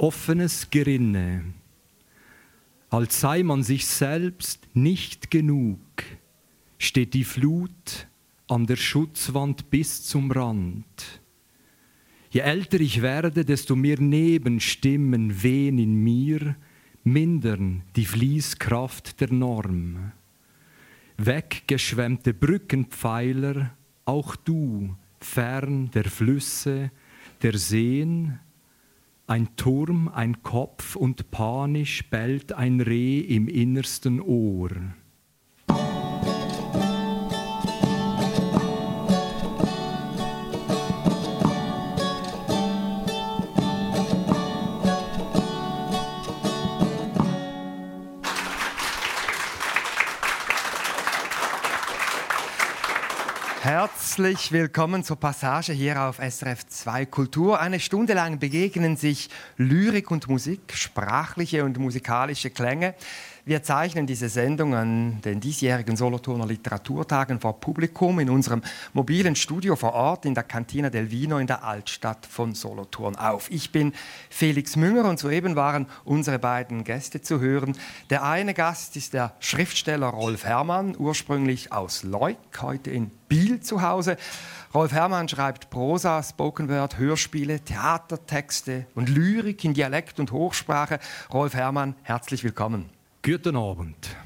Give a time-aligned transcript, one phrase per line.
[0.00, 1.44] offenes Gerinne,
[2.88, 5.78] als sei man sich selbst nicht genug,
[6.78, 8.06] steht die Flut
[8.48, 11.20] an der Schutzwand bis zum Rand.
[12.30, 16.56] Je älter ich werde, desto mehr Nebenstimmen wehen in mir,
[17.04, 20.12] mindern die Fließkraft der Norm.
[21.18, 23.76] Weggeschwemmte Brückenpfeiler,
[24.06, 26.90] auch du, fern der Flüsse,
[27.42, 28.38] der Seen,
[29.30, 34.70] ein Turm, ein Kopf und panisch bellt ein Reh im innersten Ohr.
[54.20, 57.58] Herzlich willkommen zur Passage hier auf SRF 2 Kultur.
[57.58, 62.94] Eine Stunde lang begegnen sich Lyrik und Musik, sprachliche und musikalische Klänge.
[63.50, 68.62] Wir zeichnen diese Sendung an den diesjährigen Solothurner Literaturtagen vor Publikum in unserem
[68.92, 73.50] mobilen Studio vor Ort in der Cantina del Vino in der Altstadt von Solothurn auf.
[73.50, 73.92] Ich bin
[74.28, 77.76] Felix Münger und soeben waren unsere beiden Gäste zu hören.
[78.08, 83.82] Der eine Gast ist der Schriftsteller Rolf Herrmann, ursprünglich aus Leuk, heute in Biel zu
[83.82, 84.16] Hause.
[84.72, 91.00] Rolf Herrmann schreibt Prosa, Spoken Word, Hörspiele, Theatertexte und Lyrik in Dialekt und Hochsprache.
[91.32, 92.99] Rolf Herrmann, herzlich willkommen.
[93.22, 94.16] Guten Abend.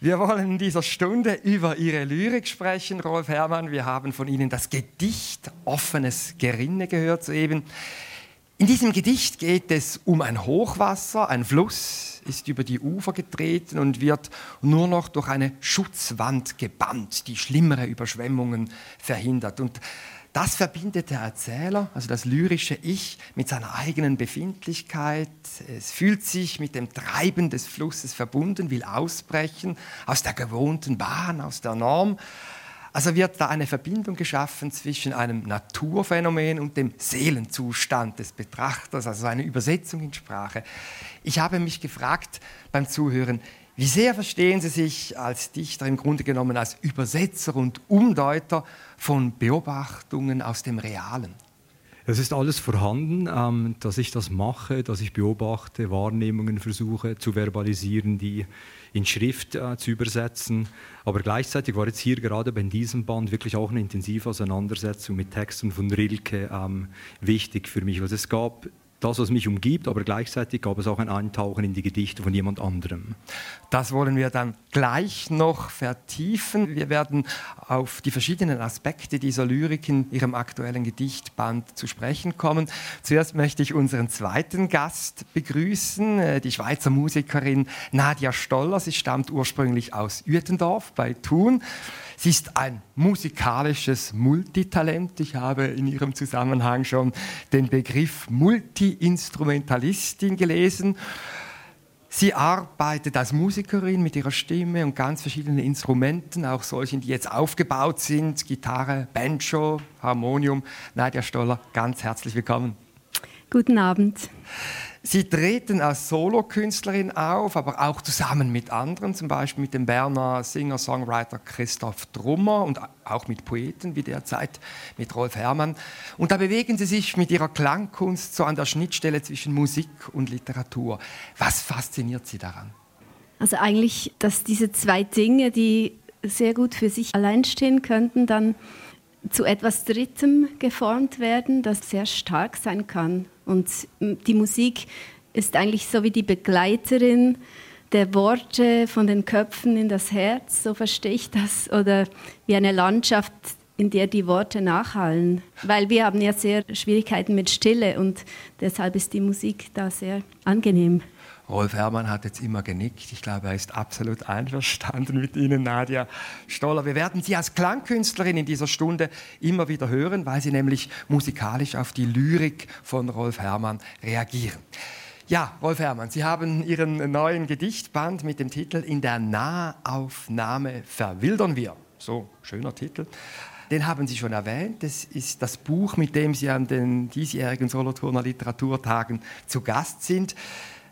[0.00, 3.70] Wir wollen in dieser Stunde über Ihre Lyrik sprechen, Rolf Herrmann.
[3.70, 7.62] Wir haben von Ihnen das Gedicht Offenes Gerinne gehört soeben.
[8.58, 11.28] In diesem Gedicht geht es um ein Hochwasser.
[11.28, 14.28] Ein Fluss ist über die Ufer getreten und wird
[14.60, 19.60] nur noch durch eine Schutzwand gebannt, die schlimmere Überschwemmungen verhindert.
[19.60, 19.78] Und
[20.34, 25.28] das verbindet der Erzähler, also das lyrische Ich, mit seiner eigenen Befindlichkeit.
[25.68, 31.40] Es fühlt sich mit dem Treiben des Flusses verbunden, will ausbrechen aus der gewohnten Bahn,
[31.40, 32.18] aus der Norm.
[32.92, 39.26] Also wird da eine Verbindung geschaffen zwischen einem Naturphänomen und dem Seelenzustand des Betrachters, also
[39.26, 40.64] eine Übersetzung in Sprache.
[41.22, 42.40] Ich habe mich gefragt
[42.72, 43.40] beim Zuhören,
[43.76, 48.64] wie sehr verstehen Sie sich als Dichter im Grunde genommen als Übersetzer und Umdeuter
[48.96, 51.34] von Beobachtungen aus dem Realen?
[52.06, 57.32] Es ist alles vorhanden, ähm, dass ich das mache, dass ich beobachte, Wahrnehmungen versuche zu
[57.32, 58.44] verbalisieren, die
[58.92, 60.68] in Schrift äh, zu übersetzen.
[61.06, 65.30] Aber gleichzeitig war jetzt hier gerade bei diesem Band wirklich auch eine intensive Auseinandersetzung mit
[65.30, 66.88] Texten von Rilke ähm,
[67.22, 68.02] wichtig für mich.
[68.02, 68.68] Also es gab
[69.04, 72.32] das, was mich umgibt, aber gleichzeitig gab es auch ein Eintauchen in die Gedichte von
[72.32, 73.14] jemand anderem.
[73.70, 76.74] Das wollen wir dann gleich noch vertiefen.
[76.74, 77.26] Wir werden
[77.68, 82.68] auf die verschiedenen Aspekte dieser Lyrik in Ihrem aktuellen Gedichtband zu sprechen kommen.
[83.02, 88.80] Zuerst möchte ich unseren zweiten Gast begrüßen, äh, die Schweizer Musikerin Nadia Stoller.
[88.80, 91.62] Sie stammt ursprünglich aus Uetendorf bei Thun.
[92.16, 95.18] Sie ist ein musikalisches Multitalent.
[95.20, 97.12] Ich habe in ihrem Zusammenhang schon
[97.52, 100.96] den Begriff Multiinstrumentalistin gelesen.
[102.16, 107.28] Sie arbeitet als Musikerin mit ihrer Stimme und ganz verschiedenen Instrumenten, auch solchen, die jetzt
[107.28, 110.62] aufgebaut sind, Gitarre, Banjo, Harmonium.
[110.94, 112.83] Nadja Stoller, ganz herzlich willkommen.
[113.54, 114.18] Guten Abend.
[115.04, 120.42] Sie treten als Solokünstlerin auf, aber auch zusammen mit anderen, zum Beispiel mit dem Berner
[120.42, 124.58] Singer-Songwriter Christoph Drummer und auch mit Poeten wie derzeit
[124.98, 125.76] mit Rolf Herrmann.
[126.18, 130.30] Und da bewegen Sie sich mit Ihrer Klangkunst so an der Schnittstelle zwischen Musik und
[130.30, 130.98] Literatur.
[131.38, 132.74] Was fasziniert Sie daran?
[133.38, 138.56] Also eigentlich, dass diese zwei Dinge, die sehr gut für sich allein stehen könnten, dann
[139.30, 143.26] zu etwas Drittem geformt werden, das sehr stark sein kann.
[143.46, 143.68] Und
[144.00, 144.86] die Musik
[145.32, 147.38] ist eigentlich so wie die Begleiterin
[147.92, 152.06] der Worte von den Köpfen in das Herz, so verstehe ich das, oder
[152.46, 153.32] wie eine Landschaft,
[153.76, 155.42] in der die Worte nachhallen.
[155.62, 158.24] Weil wir haben ja sehr Schwierigkeiten mit Stille und
[158.60, 161.02] deshalb ist die Musik da sehr angenehm.
[161.48, 163.12] Rolf Herrmann hat jetzt immer genickt.
[163.12, 166.08] Ich glaube, er ist absolut einverstanden mit Ihnen, Nadia
[166.46, 166.86] Stoller.
[166.86, 169.10] Wir werden Sie als Klangkünstlerin in dieser Stunde
[169.40, 174.58] immer wieder hören, weil Sie nämlich musikalisch auf die Lyrik von Rolf Herrmann reagieren.
[175.26, 181.56] Ja, Rolf Herrmann, Sie haben Ihren neuen Gedichtband mit dem Titel In der Nahaufnahme verwildern
[181.56, 181.76] wir.
[181.98, 183.06] So, schöner Titel.
[183.70, 184.82] Den haben Sie schon erwähnt.
[184.82, 190.34] Das ist das Buch, mit dem Sie an den diesjährigen Solothurner Literaturtagen zu Gast sind.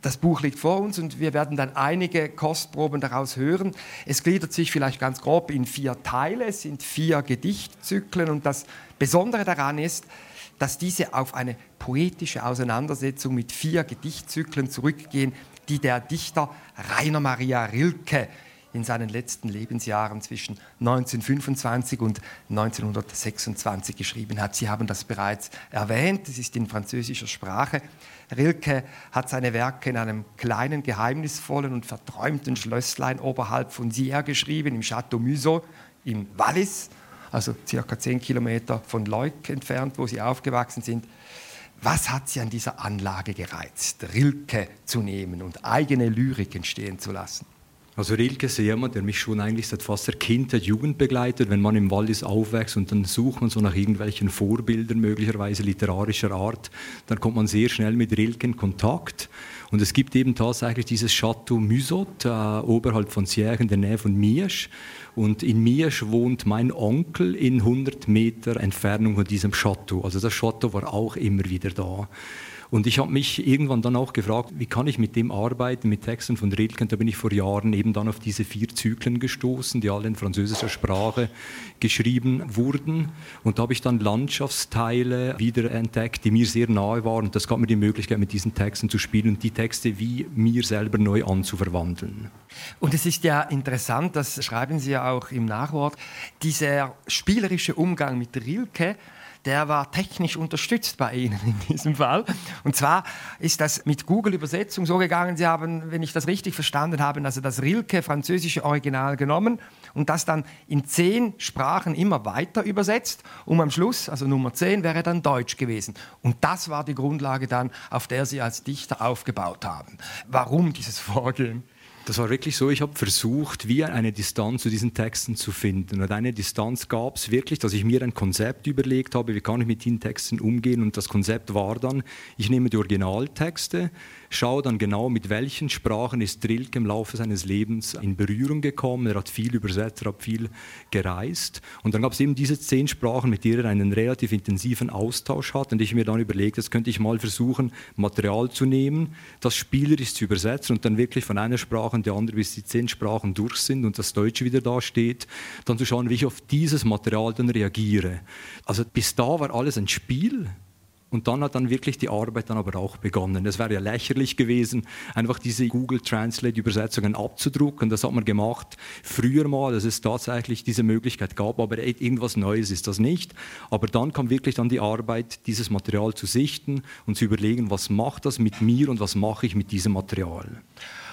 [0.03, 3.71] Das Buch liegt vor uns und wir werden dann einige Kostproben daraus hören.
[4.05, 8.67] Es gliedert sich vielleicht ganz grob in vier Teile, es sind vier Gedichtzyklen und das
[8.99, 10.05] Besondere daran ist,
[10.59, 15.33] dass diese auf eine poetische Auseinandersetzung mit vier Gedichtzyklen zurückgehen,
[15.69, 16.51] die der Dichter
[16.99, 18.27] Rainer Maria Rilke
[18.73, 24.55] in seinen letzten Lebensjahren zwischen 1925 und 1926 geschrieben hat.
[24.55, 27.83] Sie haben das bereits erwähnt, es ist in französischer Sprache.
[28.37, 34.75] Rilke hat seine Werke in einem kleinen, geheimnisvollen und verträumten Schlösslein oberhalb von Sierre geschrieben,
[34.75, 35.63] im Château Museau
[36.05, 36.91] im Wallis,
[37.31, 41.07] also circa zehn Kilometer von Leuk entfernt, wo sie aufgewachsen sind.
[41.81, 47.11] Was hat sie an dieser Anlage gereizt, Rilke zu nehmen und eigene Lyrik entstehen zu
[47.11, 47.47] lassen?
[47.95, 51.51] Also Rilke ist jemand, der mich schon eigentlich seit fast der Kindheit, Jugend begleitet.
[51.51, 56.31] Wenn man im Wallis aufwächst und dann sucht man so nach irgendwelchen Vorbildern, möglicherweise literarischer
[56.31, 56.71] Art,
[57.07, 59.29] dann kommt man sehr schnell mit Rilke in Kontakt.
[59.71, 63.99] Und es gibt eben tatsächlich dieses Château Musot, äh, oberhalb von Sierre, in der Nähe
[63.99, 64.71] von Miesch.
[65.15, 70.03] Und in Miesch wohnt mein Onkel in 100 Meter Entfernung von diesem Château.
[70.03, 72.09] Also das Château war auch immer wieder da.
[72.73, 76.05] Und ich habe mich irgendwann dann auch gefragt, wie kann ich mit dem arbeiten, mit
[76.05, 76.83] Texten von Rilke.
[76.83, 80.09] Und da bin ich vor Jahren eben dann auf diese vier Zyklen gestoßen, die alle
[80.09, 81.29] in französischer Sprache
[81.81, 83.11] geschrieben wurden.
[83.45, 87.27] Und da habe ich dann Landschaftsteile wiederentdeckt, die mir sehr nahe waren.
[87.27, 90.25] Und das gab mir die Möglichkeit, mit diesen Texten zu spielen und die Texte wie
[90.35, 92.31] mir selber neu anzuverwandeln.
[92.81, 95.97] Und es ist ja interessant, das schreiben Sie ja auch im Nachwort,
[96.43, 98.97] dieser spielerische Umgang mit Rilke,
[99.45, 102.25] der war technisch unterstützt bei Ihnen in diesem Fall.
[102.65, 103.05] Und zwar
[103.39, 107.41] ist das mit Google-Übersetzung so gegangen, Sie haben, wenn ich das richtig verstanden habe, also
[107.41, 109.59] das Rilke französische Original genommen
[109.95, 114.83] und das dann in zehn Sprachen immer weiter übersetzt, um am Schluss, also Nummer zehn,
[114.83, 115.95] wäre dann Deutsch gewesen.
[116.23, 119.99] Und das war die Grundlage dann, auf der Sie als Dichter aufgebaut haben.
[120.29, 121.65] Warum dieses Vorgehen?
[122.05, 126.03] Das war wirklich so, ich habe versucht, wie eine Distanz zu diesen Texten zu finden.
[126.03, 129.61] Und eine Distanz gab es wirklich, dass ich mir ein Konzept überlegt habe, wie kann
[129.61, 130.83] ich mit diesen Texten umgehen.
[130.83, 132.03] Und das Konzept war dann,
[132.37, 133.93] ich nehme die Originaltexte,
[134.31, 139.07] schaue dann genau, mit welchen Sprachen ist Rilke im Laufe seines Lebens in Berührung gekommen.
[139.07, 140.49] Er hat viel übersetzt, er hat viel
[140.91, 141.63] gereist.
[141.85, 145.55] Und dann gab es eben diese zehn Sprachen, mit denen er einen relativ intensiven Austausch
[145.55, 145.73] hat.
[145.73, 150.15] Und ich mir dann überlegt, jetzt könnte ich mal versuchen, Material zu nehmen, das spielerisch
[150.15, 153.35] zu übersetzen und dann wirklich von einer Sprache in die andere, bis die zehn Sprachen
[153.35, 155.27] durch sind und das Deutsche wieder da steht,
[155.65, 158.21] dann zu schauen, wie ich auf dieses Material dann reagiere.
[158.65, 160.49] Also bis da war alles ein Spiel.
[161.13, 163.45] Und dann hat dann wirklich die Arbeit dann aber auch begonnen.
[163.45, 167.91] Es wäre ja lächerlich gewesen, einfach diese Google Translate Übersetzungen abzudrucken.
[167.91, 172.71] Das hat man gemacht früher mal, dass es tatsächlich diese Möglichkeit gab, aber irgendwas Neues
[172.71, 173.35] ist das nicht.
[173.69, 177.91] Aber dann kam wirklich dann die Arbeit, dieses Material zu sichten und zu überlegen, was
[177.91, 180.63] macht das mit mir und was mache ich mit diesem Material.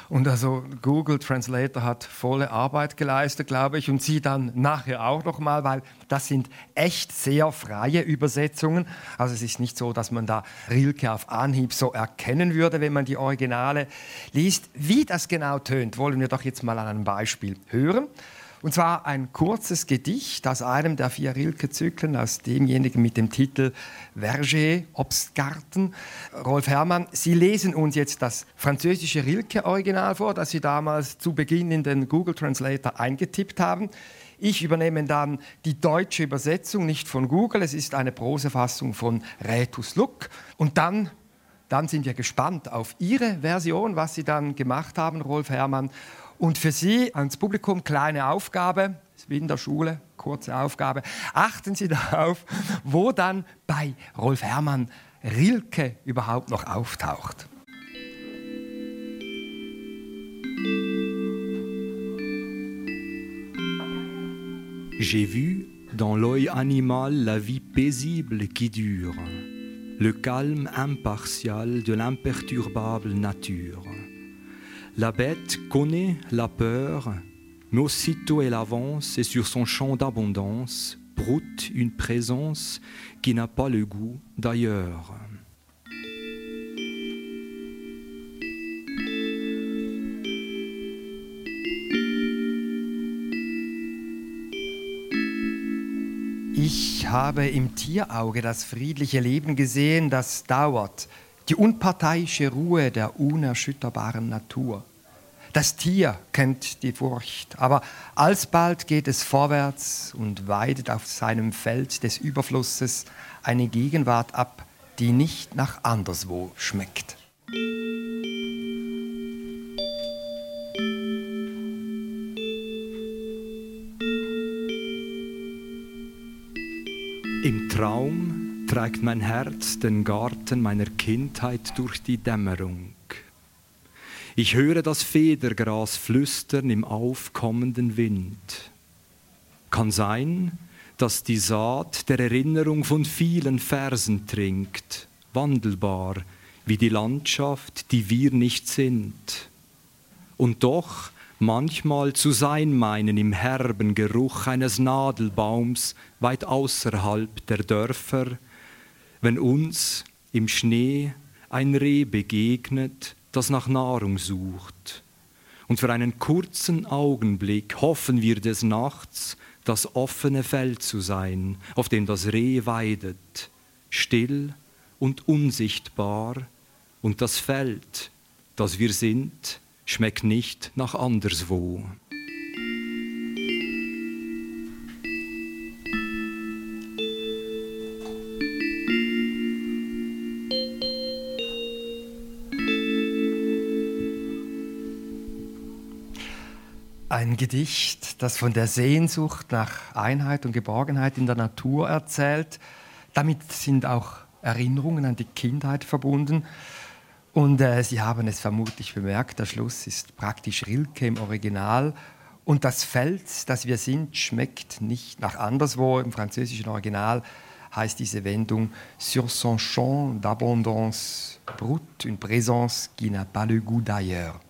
[0.09, 5.23] Und also Google Translator hat volle Arbeit geleistet, glaube ich, und Sie dann nachher auch
[5.23, 8.87] noch mal, weil das sind echt sehr freie Übersetzungen.
[9.19, 12.91] Also es ist nicht so, dass man da Rilke auf Anhieb so erkennen würde, wenn
[12.91, 13.85] man die Originale
[14.33, 14.71] liest.
[14.73, 18.07] Wie das genau tönt, wollen wir doch jetzt mal an einem Beispiel hören.
[18.61, 23.71] Und zwar ein kurzes Gedicht aus einem der vier Rilke-Zyklen, aus demjenigen mit dem Titel
[24.17, 25.93] Verger, Obstgarten.
[26.45, 31.71] Rolf Herrmann, Sie lesen uns jetzt das französische Rilke-Original vor, das Sie damals zu Beginn
[31.71, 33.89] in den Google Translator eingetippt haben.
[34.39, 39.95] Ich übernehme dann die deutsche Übersetzung, nicht von Google, es ist eine Prosefassung von Rätus
[39.95, 40.29] Luck.
[40.57, 41.11] Und dann
[41.69, 45.91] dann sind wir gespannt auf Ihre Version, was Sie dann gemacht haben, Rolf Herrmann.
[46.39, 48.95] Und für Sie ans Publikum kleine Aufgabe,
[49.27, 51.01] wie in der Schule, kurze Aufgabe.
[51.33, 52.45] Achten Sie darauf,
[52.85, 54.89] wo dann bei Rolf Herrmann
[55.21, 57.49] Rilke überhaupt noch auftaucht.
[65.01, 69.15] J'ai vu dans l'œil animal la vie paisible qui dure,
[69.97, 73.88] le calme impartial de l'imperturbable nature.
[74.97, 77.13] La bête connaît la peur,
[77.71, 82.81] mais aussitôt elle avance et sur son champ d'abondance broute une présence
[83.21, 85.13] qui n'a pas le goût d'ailleurs.
[96.55, 101.07] Ich habe im Tierauge das friedliche Leben gesehen, das dauert,
[101.49, 104.83] die unparteiische Ruhe der unerschütterbaren Natur.
[105.51, 107.81] Das Tier kennt die Furcht, aber
[108.13, 113.05] alsbald geht es vorwärts und weidet auf seinem Feld des Überflusses
[113.41, 114.63] eine Gegenwart ab,
[114.99, 117.17] die nicht nach anderswo schmeckt.
[127.43, 128.28] Im Traum
[128.69, 132.93] trägt mein Herz den Garten meiner Kindheit durch die Dämmerung.
[134.35, 138.71] Ich höre das Federgras flüstern im aufkommenden Wind.
[139.71, 140.51] Kann sein,
[140.97, 146.17] dass die Saat der Erinnerung von vielen Versen trinkt, wandelbar
[146.67, 149.49] wie die Landschaft, die wir nicht sind.
[150.37, 151.09] Und doch
[151.39, 158.37] manchmal zu sein meinen im herben Geruch eines Nadelbaums weit außerhalb der Dörfer,
[159.21, 161.13] wenn uns im Schnee
[161.49, 165.03] ein Reh begegnet, das nach Nahrung sucht.
[165.67, 171.89] Und für einen kurzen Augenblick hoffen wir des Nachts, das offene Feld zu sein, auf
[171.89, 173.51] dem das Reh weidet,
[173.89, 174.55] still
[174.97, 176.47] und unsichtbar,
[177.01, 178.11] und das Feld,
[178.55, 181.85] das wir sind, schmeckt nicht nach anderswo.
[197.39, 202.59] Gedicht, das von der Sehnsucht nach Einheit und Geborgenheit in der Natur erzählt.
[203.13, 206.43] Damit sind auch Erinnerungen an die Kindheit verbunden.
[207.31, 211.93] Und äh, Sie haben es vermutlich bemerkt, der Schluss ist praktisch Rilke im Original.
[212.43, 216.01] Und das Feld, das wir sind, schmeckt nicht nach anderswo.
[216.01, 217.23] Im französischen Original
[217.73, 223.81] heißt diese Wendung Sur son champ d'abondance brute, une présence qui n'a pas le goût
[223.81, 224.41] d'ailleurs.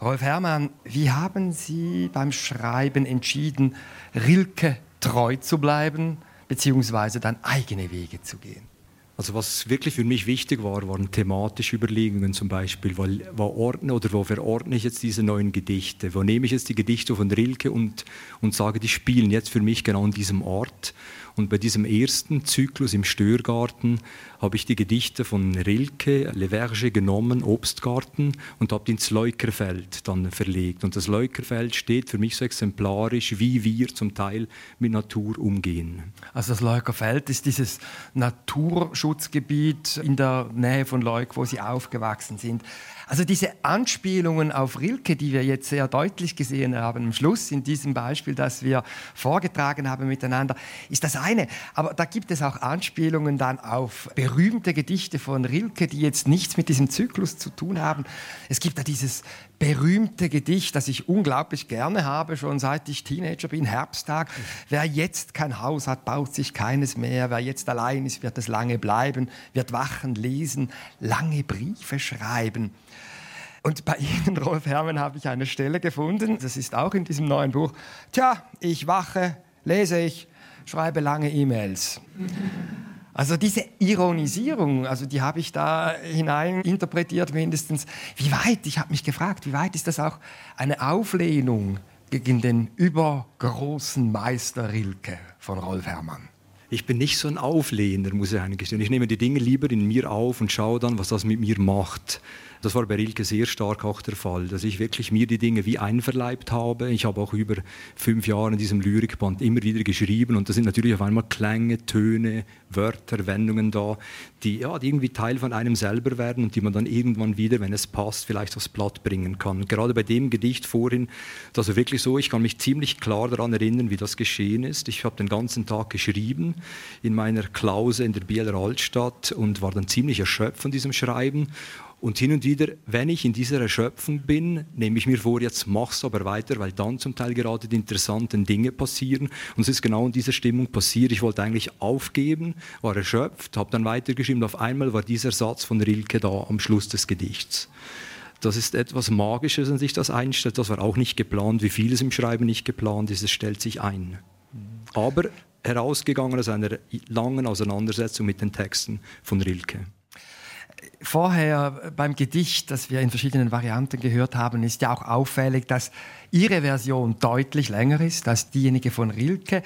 [0.00, 3.76] Rolf Herrmann, wie haben Sie beim Schreiben entschieden,
[4.14, 6.16] Rilke treu zu bleiben,
[6.48, 8.62] beziehungsweise dann eigene Wege zu gehen?
[9.18, 12.96] Also was wirklich für mich wichtig war, waren thematische Überlegungen zum Beispiel.
[12.96, 16.14] Weil, wo ordne oder wo verordne ich jetzt diese neuen Gedichte?
[16.14, 18.06] Wo nehme ich jetzt die Gedichte von Rilke und,
[18.40, 20.94] und sage, die spielen jetzt für mich genau an diesem Ort?
[21.40, 24.00] Und bei diesem ersten Zyklus im Störgarten
[24.42, 30.06] habe ich die Gedichte von Rilke, Le Verge genommen, Obstgarten, und habe die ins Leukerfeld
[30.06, 30.84] dann verlegt.
[30.84, 36.12] Und das Leukerfeld steht für mich so exemplarisch, wie wir zum Teil mit Natur umgehen.
[36.34, 37.78] Also das Leukerfeld ist dieses
[38.12, 42.62] Naturschutzgebiet in der Nähe von Leuk, wo Sie aufgewachsen sind.
[43.10, 47.64] Also diese Anspielungen auf Rilke, die wir jetzt sehr deutlich gesehen haben am Schluss in
[47.64, 48.84] diesem Beispiel, das wir
[49.16, 50.54] vorgetragen haben miteinander,
[50.90, 51.48] ist das eine.
[51.74, 56.56] Aber da gibt es auch Anspielungen dann auf berühmte Gedichte von Rilke, die jetzt nichts
[56.56, 58.04] mit diesem Zyklus zu tun haben.
[58.48, 59.24] Es gibt da dieses
[59.60, 64.28] berühmte Gedicht, das ich unglaublich gerne habe, schon seit ich Teenager bin, Herbsttag.
[64.70, 67.30] Wer jetzt kein Haus hat, baut sich keines mehr.
[67.30, 72.72] Wer jetzt allein ist, wird es lange bleiben, wird wachen, lesen, lange Briefe schreiben.
[73.62, 77.26] Und bei Ihnen, Rolf Herrmann, habe ich eine Stelle gefunden, das ist auch in diesem
[77.26, 77.74] neuen Buch.
[78.12, 79.36] Tja, ich wache,
[79.66, 80.26] lese ich,
[80.64, 82.00] schreibe lange E-Mails.
[83.12, 87.86] Also diese Ironisierung, also die habe ich da hinein interpretiert mindestens.
[88.16, 90.18] Wie weit, ich habe mich gefragt, wie weit ist das auch
[90.56, 96.28] eine Auflehnung gegen den übergroßen Meister Rilke von Rolf Herrmann?
[96.72, 98.80] Ich bin nicht so ein Auflehner, muss ich eigentlich sagen.
[98.80, 101.60] Ich nehme die Dinge lieber in mir auf und schaue dann, was das mit mir
[101.60, 102.20] macht.
[102.62, 105.64] Das war bei Rilke sehr stark auch der Fall, dass ich wirklich mir die Dinge
[105.64, 106.90] wie einverleibt habe.
[106.90, 107.56] Ich habe auch über
[107.96, 111.78] fünf Jahre in diesem Lyrikband immer wieder geschrieben und da sind natürlich auf einmal Klänge,
[111.86, 113.96] Töne, Wörter, Wendungen da,
[114.42, 117.60] die, ja, die irgendwie Teil von einem selber werden und die man dann irgendwann wieder,
[117.60, 119.64] wenn es passt, vielleicht aufs Blatt bringen kann.
[119.64, 121.08] Gerade bei dem Gedicht vorhin,
[121.54, 124.88] das war wirklich so, ich kann mich ziemlich klar daran erinnern, wie das geschehen ist.
[124.88, 126.56] Ich habe den ganzen Tag geschrieben
[127.02, 131.48] in meiner Klause in der Bieler Altstadt und war dann ziemlich erschöpft von diesem Schreiben
[132.00, 135.66] und hin und wieder, wenn ich in dieser Erschöpfung bin, nehme ich mir vor, jetzt
[135.66, 139.28] mach's aber weiter, weil dann zum Teil gerade die interessanten Dinge passieren.
[139.56, 141.12] Und es ist genau in dieser Stimmung passiert.
[141.12, 144.42] Ich wollte eigentlich aufgeben, war erschöpft, habe dann weitergeschrieben.
[144.42, 147.68] Auf einmal war dieser Satz von Rilke da am Schluss des Gedichts.
[148.40, 150.56] Das ist etwas Magisches, wenn sich das einstellt.
[150.56, 153.22] Das war auch nicht geplant, wie vieles im Schreiben nicht geplant ist.
[153.22, 154.18] Es stellt sich ein.
[154.94, 155.24] Aber
[155.62, 156.78] herausgegangen aus einer
[157.08, 159.80] langen Auseinandersetzung mit den Texten von Rilke
[161.02, 165.90] vorher beim Gedicht, das wir in verschiedenen Varianten gehört haben, ist ja auch auffällig, dass
[166.30, 169.62] Ihre Version deutlich länger ist als diejenige von Rilke.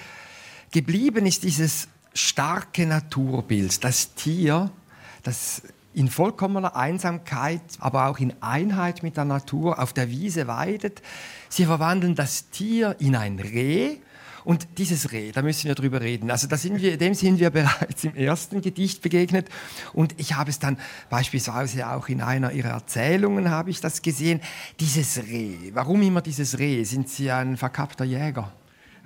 [0.73, 4.71] Geblieben ist dieses starke Naturbild, das Tier,
[5.23, 5.63] das
[5.95, 11.03] in vollkommener Einsamkeit, aber auch in Einheit mit der Natur auf der Wiese weidet.
[11.49, 13.99] Sie verwandeln das Tier in ein Reh
[14.45, 16.31] und dieses Reh, da müssen wir drüber reden.
[16.31, 19.49] Also da sind wir, dem sind wir bereits im ersten Gedicht begegnet.
[19.93, 20.79] Und ich habe es dann
[21.11, 24.41] beispielsweise auch in einer Ihrer Erzählungen habe ich das gesehen.
[24.81, 25.73] Dieses Reh.
[25.73, 26.85] Warum immer dieses Reh?
[26.85, 28.53] Sind Sie ein verkappter Jäger?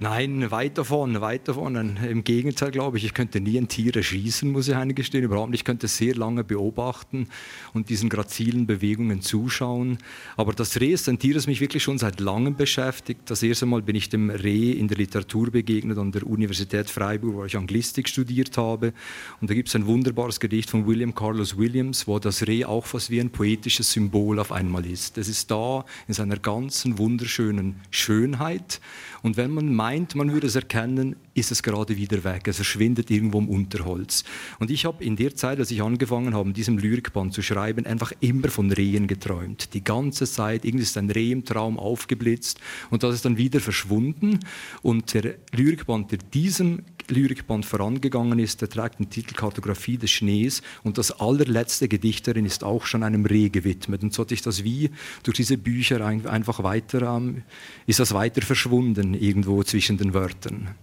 [0.01, 1.75] Nein, weit davon, weit davon.
[1.97, 5.63] Im Gegenteil, glaube ich, ich könnte nie ein Tier erschießen, muss ich eingestehen, überhaupt nicht.
[5.63, 7.27] Ich könnte sehr lange beobachten
[7.75, 9.99] und diesen grazilen Bewegungen zuschauen.
[10.37, 13.23] Aber das Reh ist ein Tier, das mich wirklich schon seit langem beschäftigt.
[13.25, 17.35] Das erste Mal bin ich dem Reh in der Literatur begegnet an der Universität Freiburg,
[17.35, 18.93] wo ich Anglistik studiert habe.
[19.41, 22.87] Und da gibt es ein wunderbares Gedicht von William Carlos Williams, wo das Reh auch
[22.87, 25.19] fast wie ein poetisches Symbol auf einmal ist.
[25.19, 28.81] Es ist da in seiner ganzen wunderschönen Schönheit.
[29.23, 32.49] Und wenn man meint, man würde es erkennen, ist es gerade wieder weg.
[32.49, 34.25] Es verschwindet irgendwo im Unterholz.
[34.59, 38.13] Und ich habe in der Zeit, als ich angefangen habe, diesem Lyrikband zu schreiben, einfach
[38.21, 39.75] immer von Rehen geträumt.
[39.75, 42.61] Die ganze Zeit, irgendwie ist ein Reh im Traum aufgeblitzt
[42.91, 44.41] und das ist dann wieder verschwunden.
[44.83, 50.63] Und der Lyrikband, der diesem Lyrikband vorangegangen ist, der trägt den Titel Kartografie des Schnees
[50.83, 54.03] und das allerletzte Gedicht darin ist auch schon einem Reh gewidmet.
[54.03, 54.91] Und so hat sich das wie
[55.23, 57.43] durch diese Bücher einfach weiter, ähm,
[57.87, 60.75] ist das weiter verschwunden irgendwo zwischen den Wörtern.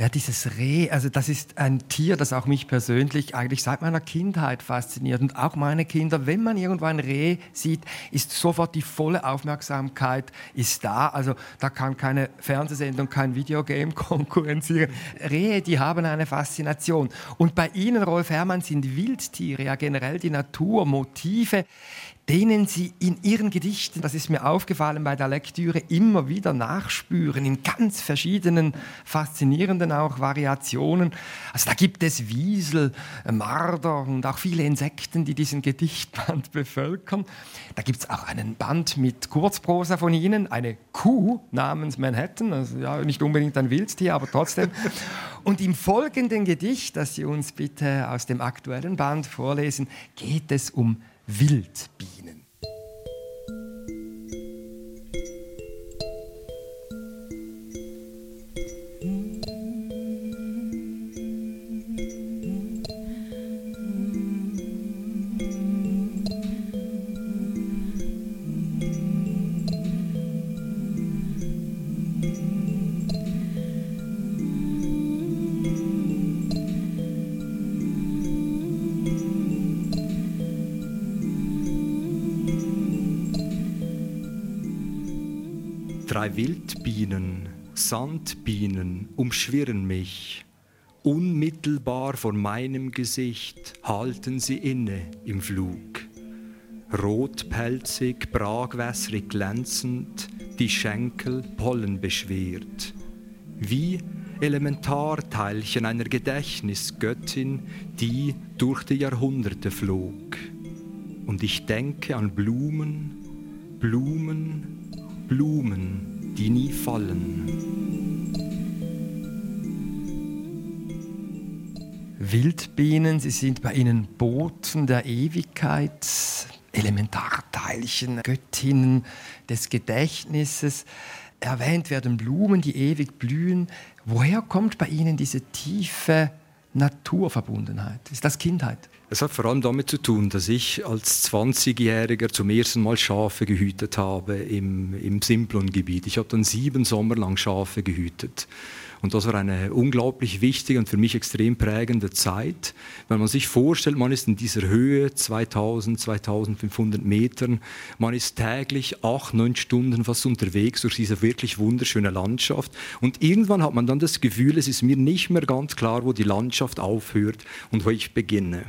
[0.00, 4.00] Ja, dieses Reh, also das ist ein Tier, das auch mich persönlich eigentlich seit meiner
[4.00, 5.20] Kindheit fasziniert.
[5.20, 10.32] Und auch meine Kinder, wenn man irgendwo ein Reh sieht, ist sofort die volle Aufmerksamkeit
[10.54, 11.08] ist da.
[11.08, 14.90] Also da kann keine Fernsehsendung, kein Videogame konkurrenzieren.
[15.28, 17.10] Rehe, die haben eine Faszination.
[17.36, 21.66] Und bei Ihnen, Rolf Herrmann, sind Wildtiere, ja generell die Natur, Motive,
[22.30, 27.44] denen Sie in Ihren Gedichten, das ist mir aufgefallen bei der Lektüre, immer wieder nachspüren,
[27.44, 28.72] in ganz verschiedenen,
[29.04, 31.10] faszinierenden auch Variationen.
[31.52, 32.92] Also da gibt es Wiesel,
[33.28, 37.24] Marder und auch viele Insekten, die diesen Gedichtband bevölkern.
[37.74, 42.78] Da gibt es auch einen Band mit Kurzprosa von Ihnen, eine Kuh namens Manhattan, also
[42.78, 44.70] ja, nicht unbedingt ein Wildtier, aber trotzdem.
[45.42, 50.70] Und im folgenden Gedicht, das Sie uns bitte aus dem aktuellen Band vorlesen, geht es
[50.70, 51.02] um
[51.38, 52.39] Wildbienen.
[86.20, 90.44] Drei Wildbienen, Sandbienen umschwirren mich.
[91.02, 96.02] Unmittelbar vor meinem Gesicht halten sie inne im Flug.
[96.92, 100.28] Rotpelzig, bragwässrig glänzend,
[100.58, 102.92] die Schenkel pollenbeschwert.
[103.56, 104.00] Wie
[104.42, 107.60] Elementarteilchen einer Gedächtnisgöttin,
[107.98, 110.36] die durch die Jahrhunderte flog.
[111.24, 114.79] Und ich denke an Blumen, Blumen,
[115.30, 117.46] Blumen, die nie fallen.
[122.18, 126.04] Wildbienen, sie sind bei ihnen Boten der Ewigkeit,
[126.72, 129.04] Elementarteilchen, Göttinnen
[129.48, 130.84] des Gedächtnisses.
[131.38, 133.68] Erwähnt werden Blumen, die ewig blühen.
[134.04, 136.32] Woher kommt bei ihnen diese tiefe
[136.74, 138.00] Naturverbundenheit?
[138.10, 138.89] Ist das Kindheit?
[139.12, 143.44] Es hat vor allem damit zu tun, dass ich als 20-Jähriger zum ersten Mal Schafe
[143.44, 146.06] gehütet habe im, im Simplon-Gebiet.
[146.06, 148.46] Ich habe dann sieben Sommer lang Schafe gehütet.
[149.02, 152.72] Und das war eine unglaublich wichtige und für mich extrem prägende Zeit.
[153.08, 157.60] Wenn man sich vorstellt, man ist in dieser Höhe, 2000, 2500 Metern,
[157.98, 162.70] man ist täglich acht, neun Stunden fast unterwegs durch diese wirklich wunderschöne Landschaft.
[163.00, 166.12] Und irgendwann hat man dann das Gefühl, es ist mir nicht mehr ganz klar, wo
[166.12, 167.38] die Landschaft aufhört
[167.72, 168.66] und wo ich beginne.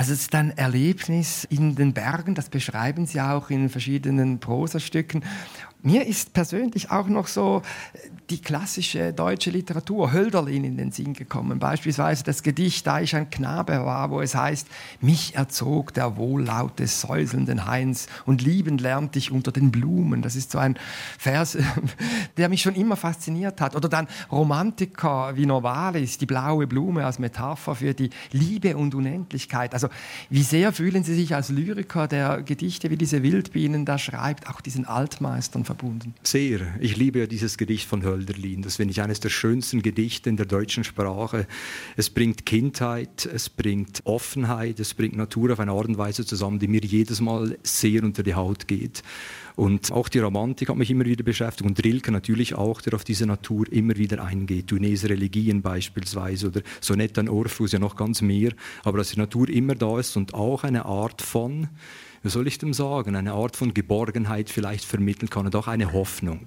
[0.00, 5.22] Also es ist ein Erlebnis in den Bergen, das beschreiben Sie auch in verschiedenen Prosastücken.
[5.82, 7.62] Mir ist persönlich auch noch so
[8.28, 11.58] die klassische deutsche Literatur, Hölderlin, in den Sinn gekommen.
[11.58, 14.68] Beispielsweise das Gedicht Da ich ein Knabe war, wo es heißt,
[15.00, 20.22] mich erzog der Wohllaut des säuselnden Hains und liebend lernte ich unter den Blumen.
[20.22, 20.78] Das ist so ein
[21.18, 21.56] Vers,
[22.36, 23.74] der mich schon immer fasziniert hat.
[23.74, 29.72] Oder dann Romantiker wie Novalis, die blaue Blume als Metapher für die Liebe und Unendlichkeit.
[29.72, 29.88] Also
[30.28, 34.60] wie sehr fühlen Sie sich als Lyriker, der Gedichte wie diese Wildbienen da schreibt, auch
[34.60, 36.14] diesen Altmeistern verbunden?
[36.22, 36.60] Sehr.
[36.80, 38.62] Ich liebe ja dieses Gedicht von Hölderlin.
[38.62, 41.46] Das finde ich eines der schönsten Gedichte in der deutschen Sprache.
[41.96, 46.58] Es bringt Kindheit, es bringt Offenheit, es bringt Natur auf eine Art und Weise zusammen,
[46.58, 49.02] die mir jedes Mal sehr unter die Haut geht.
[49.56, 53.04] Und auch die Romantik hat mich immer wieder beschäftigt und Rilke natürlich auch, der auf
[53.04, 54.70] diese Natur immer wieder eingeht.
[54.70, 58.52] Dunese Religien beispielsweise oder Sonett an Orpheus, ja noch ganz mehr.
[58.84, 61.68] Aber dass die Natur immer da ist und auch eine Art von,
[62.22, 65.92] wie soll ich dem sagen, eine Art von Geborgenheit vielleicht vermitteln kann und auch eine
[65.92, 66.46] Hoffnung.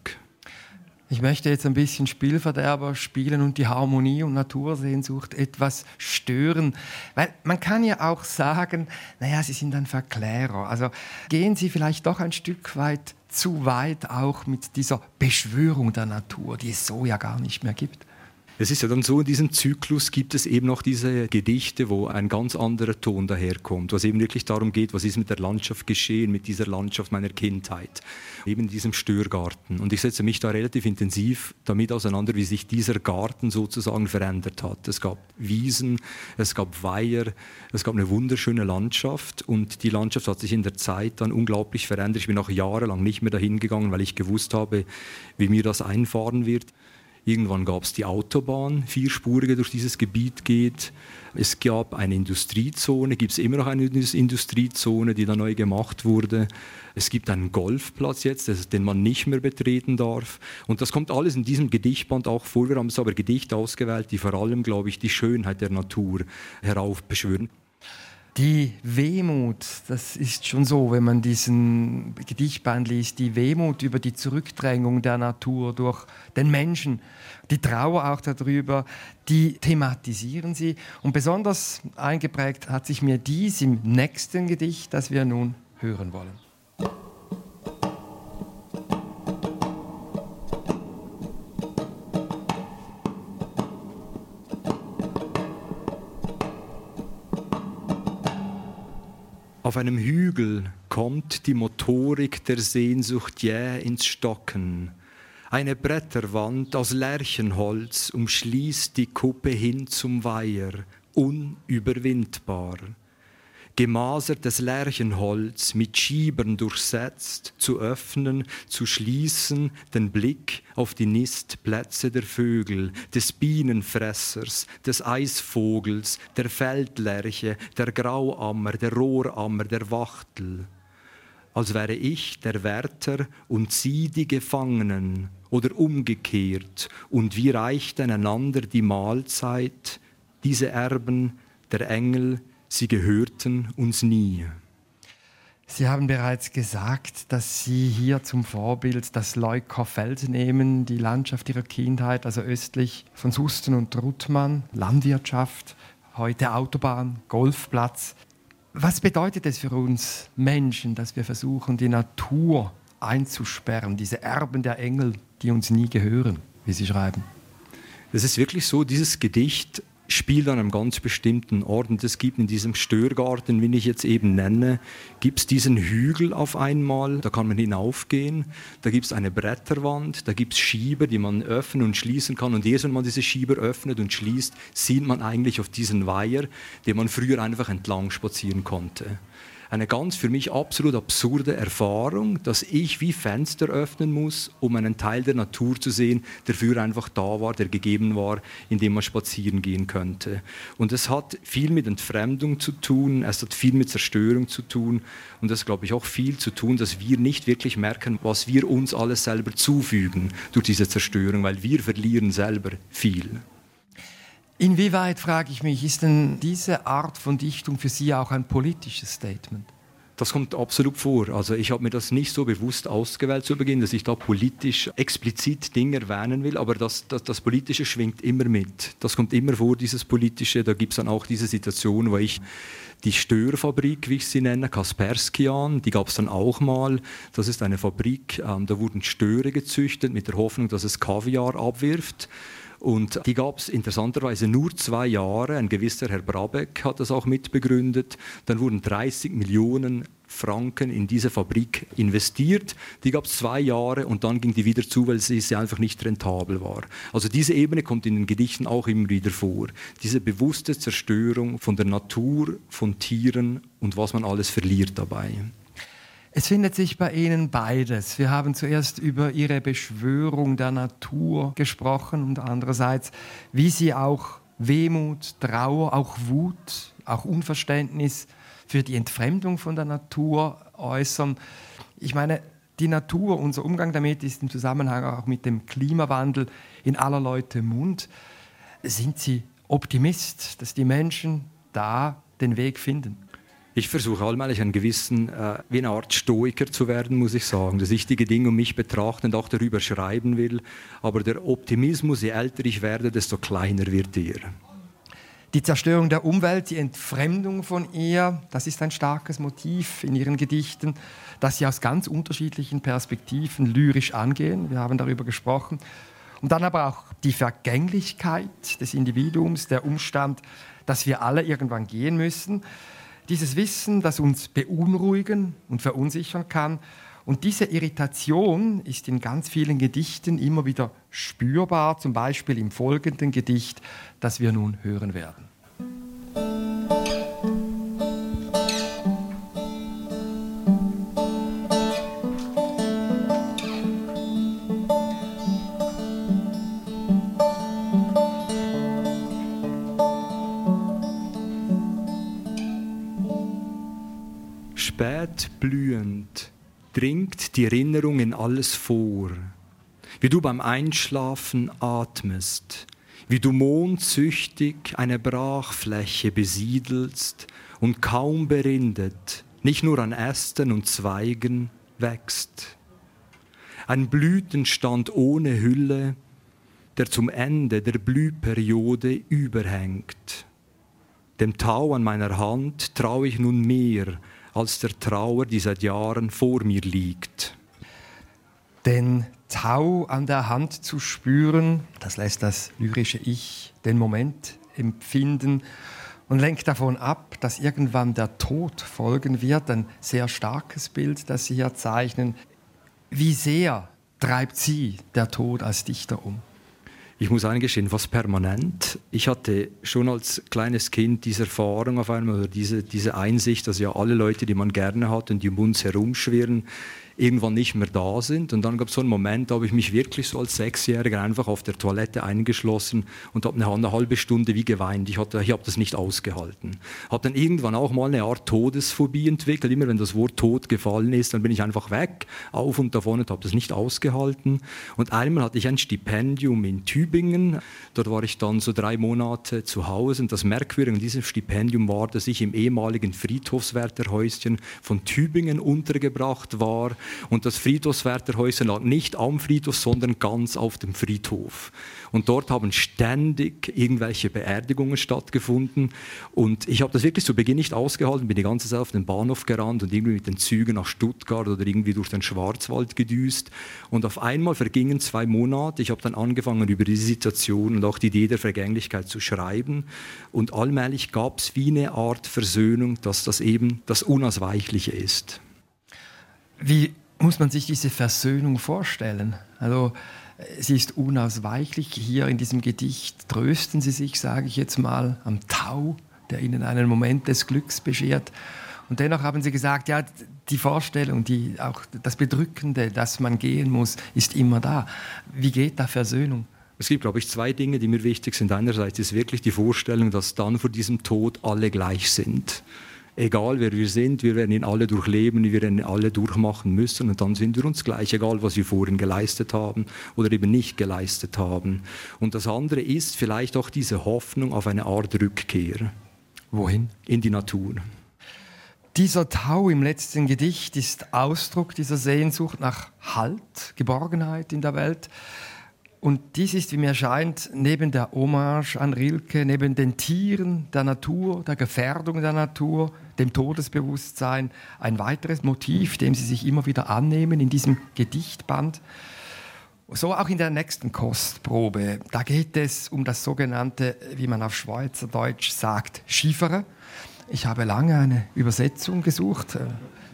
[1.09, 6.73] Ich möchte jetzt ein bisschen Spielverderber spielen und die Harmonie und Natursehnsucht etwas stören.
[7.13, 8.87] Weil man kann ja auch sagen,
[9.19, 10.67] naja, Sie sind ein Verklärer.
[10.69, 10.89] Also
[11.29, 16.57] gehen Sie vielleicht doch ein Stück weit zu weit auch mit dieser Beschwörung der Natur,
[16.57, 18.07] die es so ja gar nicht mehr gibt.
[18.59, 22.05] Es ist ja dann so, in diesem Zyklus gibt es eben noch diese Gedichte, wo
[22.05, 25.87] ein ganz anderer Ton daherkommt, was eben wirklich darum geht, was ist mit der Landschaft
[25.87, 28.01] geschehen, mit dieser Landschaft meiner Kindheit,
[28.45, 29.79] eben in diesem Störgarten.
[29.79, 34.61] Und ich setze mich da relativ intensiv damit auseinander, wie sich dieser Garten sozusagen verändert
[34.61, 34.87] hat.
[34.87, 35.99] Es gab Wiesen,
[36.37, 37.33] es gab Weiher,
[37.71, 41.87] es gab eine wunderschöne Landschaft und die Landschaft hat sich in der Zeit dann unglaublich
[41.87, 42.21] verändert.
[42.21, 44.85] Ich bin auch jahrelang nicht mehr dahin gegangen, weil ich gewusst habe,
[45.39, 46.67] wie mir das einfahren wird.
[47.25, 50.91] Irgendwann gab es die Autobahn, vierspurige durch dieses Gebiet geht.
[51.33, 56.49] Es gab eine Industriezone, gibt es immer noch eine Industriezone, die da neu gemacht wurde.
[56.95, 60.41] Es gibt einen Golfplatz jetzt, den man nicht mehr betreten darf.
[60.67, 62.67] Und das kommt alles in diesem Gedichtband auch vor.
[62.67, 66.21] Wir haben es aber Gedichte ausgewählt, die vor allem, glaube ich, die Schönheit der Natur
[66.61, 67.49] heraufbeschwören.
[68.37, 74.13] Die Wehmut, das ist schon so, wenn man diesen Gedichtband liest, die Wehmut über die
[74.13, 76.99] Zurückdrängung der Natur durch den Menschen,
[77.51, 78.85] die Trauer auch darüber,
[79.29, 80.77] die thematisieren sie.
[81.03, 86.33] Und besonders eingeprägt hat sich mir dies im nächsten Gedicht, das wir nun hören wollen.
[99.63, 104.91] Auf einem Hügel kommt die Motorik der Sehnsucht jäh ins Stocken.
[105.49, 110.73] Eine Bretterwand aus Lärchenholz umschließt die Kuppe hin zum Weiher,
[111.13, 112.75] unüberwindbar
[113.75, 122.23] gemasertes Lärchenholz mit Schiebern durchsetzt, zu öffnen, zu schließen, den Blick auf die Nistplätze der
[122.23, 130.67] Vögel, des Bienenfressers, des Eisvogels, der Feldlerche, der Grauammer, der Rohrammer, der Wachtel.
[131.55, 138.61] Als wäre ich der Wärter und sie die Gefangenen oder umgekehrt, und wir reichten einander
[138.61, 139.99] die Mahlzeit,
[140.43, 141.39] diese Erben,
[141.71, 142.41] der Engel,
[142.73, 144.45] sie gehörten uns nie.
[145.67, 151.61] Sie haben bereits gesagt, dass Sie hier zum Vorbild das Leukerfeld nehmen, die Landschaft Ihrer
[151.61, 155.75] Kindheit, also östlich von Susten und Ruttmann, Landwirtschaft,
[156.15, 158.15] heute Autobahn, Golfplatz.
[158.73, 164.79] Was bedeutet es für uns Menschen, dass wir versuchen, die Natur einzusperren, diese Erben der
[164.79, 167.23] Engel, die uns nie gehören, wie Sie schreiben?
[168.11, 171.89] Es ist wirklich so, dieses Gedicht spielt an einem ganz bestimmten Ort.
[171.89, 174.79] Und es gibt in diesem Störgarten, wie ich jetzt eben nenne,
[175.19, 178.45] gibt es diesen Hügel auf einmal, da kann man hinaufgehen,
[178.81, 182.53] da gibt es eine Bretterwand, da gibt es Schieber, die man öffnen und schließen kann.
[182.53, 186.47] Und erst wenn man diese Schieber öffnet und schließt, sieht man eigentlich auf diesen Weiher,
[186.85, 189.19] den man früher einfach entlang spazieren konnte
[189.73, 194.97] eine ganz für mich absolut absurde Erfahrung, dass ich wie Fenster öffnen muss, um einen
[194.97, 198.93] Teil der Natur zu sehen, der früher einfach da war, der gegeben war, in dem
[198.93, 200.43] man spazieren gehen könnte.
[200.77, 205.01] Und es hat viel mit Entfremdung zu tun, es hat viel mit Zerstörung zu tun
[205.41, 208.69] und es glaube ich auch viel zu tun, dass wir nicht wirklich merken, was wir
[208.69, 213.41] uns alles selber zufügen durch diese Zerstörung, weil wir verlieren selber viel.
[214.57, 219.13] Inwieweit, frage ich mich, ist denn diese Art von Dichtung für Sie auch ein politisches
[219.13, 219.65] Statement?
[220.15, 221.29] Das kommt absolut vor.
[221.29, 224.91] Also ich habe mir das nicht so bewusst ausgewählt zu Beginn, dass ich da politisch
[224.95, 228.95] explizit Dinge erwähnen will, aber das, das, das Politische schwingt immer mit.
[228.99, 230.63] Das kommt immer vor, dieses Politische.
[230.63, 232.39] Da gibt es dann auch diese Situation, wo ich
[233.03, 237.01] die Störfabrik, wie ich sie nenne, Kasperskian, die gab es dann auch mal.
[237.33, 241.55] Das ist eine Fabrik, ähm, da wurden Störe gezüchtet mit der Hoffnung, dass es Kaviar
[241.55, 242.29] abwirft.
[242.83, 245.55] Und die gab es interessanterweise nur zwei Jahre.
[245.55, 248.17] Ein gewisser Herr Brabeck hat das auch mitbegründet.
[248.45, 252.75] Dann wurden 30 Millionen Franken in diese Fabrik investiert.
[253.05, 255.79] Die gab es zwei Jahre und dann ging die wieder zu, weil sie, sie einfach
[255.79, 256.81] nicht rentabel war.
[257.13, 259.67] Also diese Ebene kommt in den Gedichten auch immer wieder vor.
[260.01, 265.31] Diese bewusste Zerstörung von der Natur, von Tieren und was man alles verliert dabei.
[266.35, 268.17] Es findet sich bei Ihnen beides.
[268.17, 273.11] Wir haben zuerst über Ihre Beschwörung der Natur gesprochen und andererseits,
[273.51, 278.25] wie Sie auch Wehmut, Trauer, auch Wut, auch Unverständnis
[278.65, 281.37] für die Entfremdung von der Natur äußern.
[281.97, 282.41] Ich meine,
[282.79, 286.47] die Natur, unser Umgang damit ist im Zusammenhang auch mit dem Klimawandel
[286.83, 288.09] in aller Leute Mund.
[288.81, 293.22] Sind Sie Optimist, dass die Menschen da den Weg finden?
[293.75, 297.79] Ich versuche allmählich einen gewissen, äh, wie eine Art Stoiker zu werden, muss ich sagen,
[297.79, 300.61] dass ich die Dinge um mich betrachte und auch darüber schreiben will.
[301.01, 304.41] Aber der Optimismus, je älter ich werde, desto kleiner wird er.
[305.55, 310.37] Die Zerstörung der Umwelt, die Entfremdung von ihr, das ist ein starkes Motiv in ihren
[310.37, 310.93] Gedichten,
[311.39, 314.69] das sie aus ganz unterschiedlichen Perspektiven lyrisch angehen.
[314.69, 315.79] Wir haben darüber gesprochen.
[316.41, 320.41] Und dann aber auch die Vergänglichkeit des Individuums, der Umstand,
[320.85, 322.63] dass wir alle irgendwann gehen müssen.
[323.29, 326.79] Dieses Wissen, das uns beunruhigen und verunsichern kann.
[327.25, 333.31] Und diese Irritation ist in ganz vielen Gedichten immer wieder spürbar, zum Beispiel im folgenden
[333.31, 333.81] Gedicht,
[334.19, 335.52] das wir nun hören werden.
[355.93, 356.51] Blühend
[356.93, 359.31] dringt die Erinnerung in alles vor,
[360.19, 362.87] wie du beim Einschlafen atmest,
[363.27, 367.47] wie du mondsüchtig eine Brachfläche besiedelst
[367.79, 372.77] und kaum berindet, nicht nur an Ästen und Zweigen wächst.
[373.87, 376.15] Ein Blütenstand ohne Hülle,
[376.97, 380.45] der zum Ende der Blühperiode überhängt.
[381.39, 384.19] Dem Tau an meiner Hand traue ich nun mehr
[384.53, 387.57] als der Trauer, die seit Jahren vor mir liegt.
[388.85, 395.61] Den Tau an der Hand zu spüren, das lässt das lyrische Ich den Moment empfinden
[396.27, 399.69] und lenkt davon ab, dass irgendwann der Tod folgen wird.
[399.69, 402.35] Ein sehr starkes Bild, das Sie hier zeichnen.
[403.09, 403.89] Wie sehr
[404.19, 406.41] treibt Sie der Tod als Dichter um?
[407.19, 408.99] Ich muss eingestehen, fast permanent.
[409.11, 413.95] Ich hatte schon als kleines Kind diese Erfahrung auf einmal, diese, diese Einsicht, dass ja
[413.95, 416.63] alle Leute, die man gerne hat und die um uns herumschwirren,
[417.17, 418.53] irgendwann nicht mehr da sind.
[418.53, 421.21] Und dann gab es so einen Moment, da habe ich mich wirklich so als Sechsjähriger
[421.21, 425.09] einfach auf der Toilette eingeschlossen und habe eine, eine, halbe Stunde wie geweint.
[425.09, 426.77] Ich, ich habe das nicht ausgehalten.
[427.09, 429.71] Habe dann irgendwann auch mal eine Art Todesphobie entwickelt.
[429.71, 433.19] Immer wenn das Wort Tod gefallen ist, dann bin ich einfach weg, auf und davon
[433.19, 434.61] und habe das nicht ausgehalten.
[434.97, 437.59] Und einmal hatte ich ein Stipendium in Tübingen.
[437.93, 440.23] Dort war ich dann so drei Monate zu Hause.
[440.23, 446.59] Und das Merkwürdige an diesem Stipendium war, dass ich im ehemaligen Friedhofswärterhäuschen von Tübingen untergebracht
[446.59, 446.91] war
[447.29, 451.71] und das Friedhofswärterhäuschen lag nicht am Friedhof, sondern ganz auf dem Friedhof.
[452.11, 455.89] Und dort haben ständig irgendwelche Beerdigungen stattgefunden.
[456.31, 459.05] Und ich habe das wirklich zu Beginn nicht ausgehalten, bin die ganze Zeit auf den
[459.05, 463.49] Bahnhof gerannt und irgendwie mit den Zügen nach Stuttgart oder irgendwie durch den Schwarzwald gedüst.
[463.89, 465.81] Und auf einmal vergingen zwei Monate.
[465.81, 469.85] Ich habe dann angefangen, über diese Situation und auch die Idee der Vergänglichkeit zu schreiben.
[470.31, 475.41] Und allmählich gab es wie eine Art Versöhnung, dass das eben das Unausweichliche ist.
[476.65, 479.35] Wie muss man sich diese Versöhnung vorstellen?
[479.59, 479.91] Also,
[480.59, 481.89] sie ist unausweichlich.
[481.91, 485.97] Hier in diesem Gedicht trösten Sie sich, sage ich jetzt mal, am Tau,
[486.29, 488.31] der Ihnen einen Moment des Glücks beschert.
[488.89, 490.05] Und dennoch haben Sie gesagt, ja,
[490.47, 494.87] die Vorstellung, die, auch das Bedrückende, dass man gehen muss, ist immer da.
[495.33, 496.45] Wie geht da Versöhnung?
[496.77, 498.53] Es gibt, glaube ich, zwei Dinge, die mir wichtig sind.
[498.53, 502.63] Einerseits ist wirklich die Vorstellung, dass dann vor diesem Tod alle gleich sind
[503.15, 507.09] egal wer wir sind, wir werden ihn alle durchleben, wir werden ihn alle durchmachen müssen
[507.09, 510.77] und dann sind wir uns gleich, egal was wir vorhin geleistet haben oder eben nicht
[510.77, 511.83] geleistet haben.
[512.19, 515.91] Und das andere ist vielleicht auch diese Hoffnung auf eine Art Rückkehr.
[516.51, 516.89] Wohin?
[517.07, 517.75] In die Natur.
[518.95, 525.09] Dieser Tau im letzten Gedicht ist Ausdruck dieser Sehnsucht nach Halt, Geborgenheit in der Welt.
[525.99, 530.83] Und dies ist, wie mir scheint, neben der Hommage an Rilke, neben den Tieren der
[530.83, 536.89] Natur, der Gefährdung der Natur, dem Todesbewusstsein, ein weiteres Motiv, dem Sie sich immer wieder
[536.89, 538.81] annehmen in diesem Gedichtband.
[539.89, 541.99] So auch in der nächsten Kostprobe.
[542.11, 546.65] Da geht es um das sogenannte, wie man auf Schweizerdeutsch sagt, Schiefere.
[547.27, 549.57] Ich habe lange eine Übersetzung gesucht.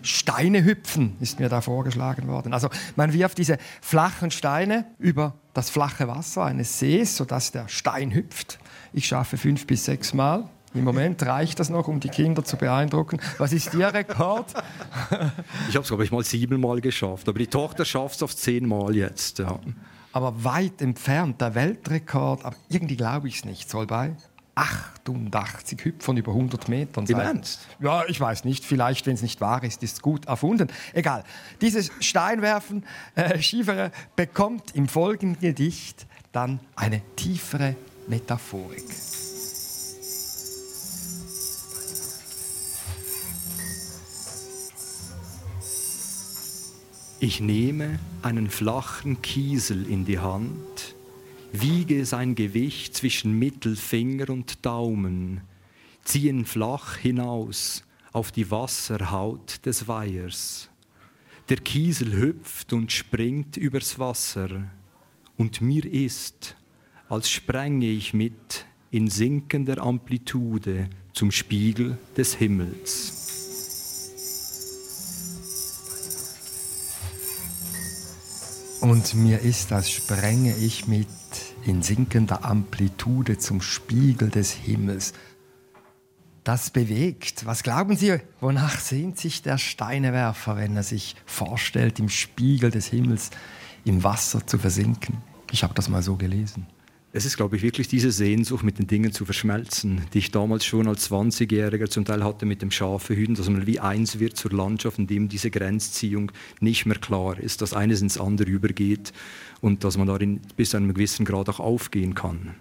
[0.02, 2.54] Steine hüpfen ist mir da vorgeschlagen worden.
[2.54, 8.14] Also man wirft diese flachen Steine über das flache Wasser eines Sees, sodass der Stein
[8.14, 8.60] hüpft.
[8.94, 10.50] Ich schaffe fünf bis sechs Mal.
[10.74, 13.20] Im Moment reicht das noch, um die Kinder zu beeindrucken.
[13.38, 14.54] Was ist Ihr Rekord?
[15.70, 17.28] ich habe es, glaube ich, mal siebenmal geschafft.
[17.28, 19.40] Aber die Tochter schafft es auf zehnmal jetzt.
[19.40, 19.60] Ja.
[20.12, 24.16] Aber weit entfernt, der Weltrekord, aber irgendwie glaube ich es nicht, soll bei
[24.56, 27.16] 88 Hüpfern über 100 Metern sein.
[27.16, 27.68] Im Ernst?
[27.80, 28.66] Ja, ich weiß nicht.
[28.66, 30.68] Vielleicht, wenn es nicht wahr ist, ist es gut erfunden.
[30.94, 31.24] Egal.
[31.62, 37.76] Dieses Steinwerfen, äh, Schiefere, bekommt im folgenden Gedicht dann eine tiefere
[38.08, 38.84] Metaphorik.
[47.22, 50.96] Ich nehme einen flachen Kiesel in die Hand,
[51.52, 55.42] wiege sein Gewicht zwischen Mittelfinger und Daumen,
[56.06, 60.70] ziehe ihn flach hinaus auf die Wasserhaut des Weihers.
[61.50, 64.70] Der Kiesel hüpft und springt übers Wasser,
[65.36, 66.56] und mir ist,
[67.10, 73.19] als spränge ich mit in sinkender Amplitude zum Spiegel des Himmels.
[78.82, 81.08] Und mir ist, als sprenge ich mit
[81.66, 85.14] in sinkender Amplitude zum Spiegel des Himmels.
[86.46, 87.46] Das bewegt.
[87.46, 92.88] Was glauben Sie, wonach sehnt sich der Steinewerfer, wenn er sich vorstellt, im Spiegel des
[92.88, 93.32] Himmels
[93.84, 95.18] im Wasser zu versinken?
[95.52, 96.66] Ich habe das mal so gelesen.
[97.12, 100.64] Es ist, glaube ich, wirklich diese Sehnsucht, mit den Dingen zu verschmelzen, die ich damals
[100.64, 104.52] schon als 20-Jähriger zum Teil hatte mit dem Schafehüten, dass man wie eins wird zur
[104.52, 109.12] Landschaft, in dem diese Grenzziehung nicht mehr klar ist, dass eines ins andere übergeht
[109.60, 112.54] und dass man darin bis zu einem gewissen Grad auch aufgehen kann.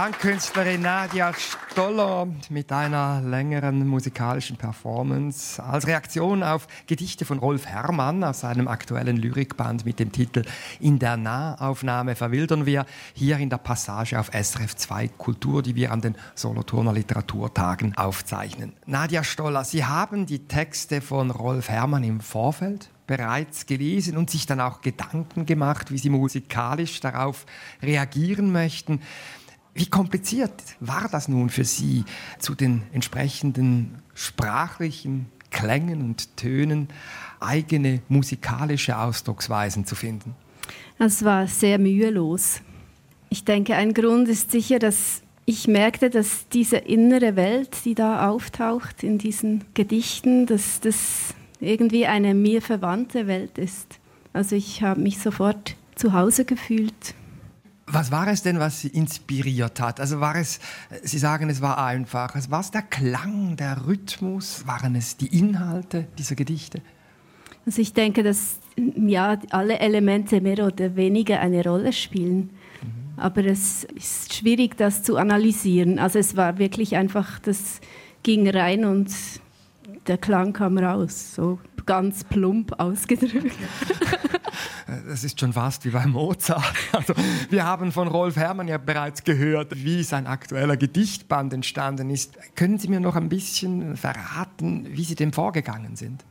[0.00, 7.66] Die Klangkünstlerin Nadia Stoller mit einer längeren musikalischen Performance als Reaktion auf Gedichte von Rolf
[7.66, 10.44] Herrmann aus seinem aktuellen Lyrikband mit dem Titel
[10.80, 15.92] In der Nahaufnahme verwildern wir hier in der Passage auf SRF 2 Kultur, die wir
[15.92, 18.72] an den Solothurner Literaturtagen aufzeichnen.
[18.86, 24.46] Nadia Stoller, Sie haben die Texte von Rolf Herrmann im Vorfeld bereits gelesen und sich
[24.46, 27.44] dann auch Gedanken gemacht, wie Sie musikalisch darauf
[27.82, 29.00] reagieren möchten.
[29.74, 32.04] Wie kompliziert war das nun für Sie,
[32.38, 36.88] zu den entsprechenden sprachlichen Klängen und Tönen
[37.40, 40.34] eigene musikalische Ausdrucksweisen zu finden?
[40.98, 42.60] Es war sehr mühelos.
[43.30, 48.28] Ich denke, ein Grund ist sicher, dass ich merkte, dass diese innere Welt, die da
[48.28, 53.98] auftaucht in diesen Gedichten, dass das irgendwie eine mir verwandte Welt ist.
[54.32, 57.14] Also ich habe mich sofort zu Hause gefühlt.
[57.92, 60.00] Was war es denn, was Sie inspiriert hat?
[60.00, 60.60] Also war es,
[61.02, 66.06] Sie sagen, es war einfach, war es der Klang, der Rhythmus, waren es die Inhalte
[66.18, 66.82] dieser Gedichte?
[67.66, 72.50] Also ich denke, dass ja, alle Elemente mehr oder weniger eine Rolle spielen.
[72.82, 73.18] Mhm.
[73.18, 75.98] Aber es ist schwierig, das zu analysieren.
[75.98, 77.80] Also es war wirklich einfach, das
[78.22, 79.10] ging rein und
[80.06, 83.56] der Klang kam raus, so ganz plump ausgedrückt.
[85.08, 86.74] Das ist schon fast wie bei Mozart.
[86.92, 87.14] Also,
[87.50, 92.36] wir haben von Rolf Herrmann ja bereits gehört, wie sein aktueller Gedichtband entstanden ist.
[92.56, 96.24] Können Sie mir noch ein bisschen verraten, wie Sie dem vorgegangen sind?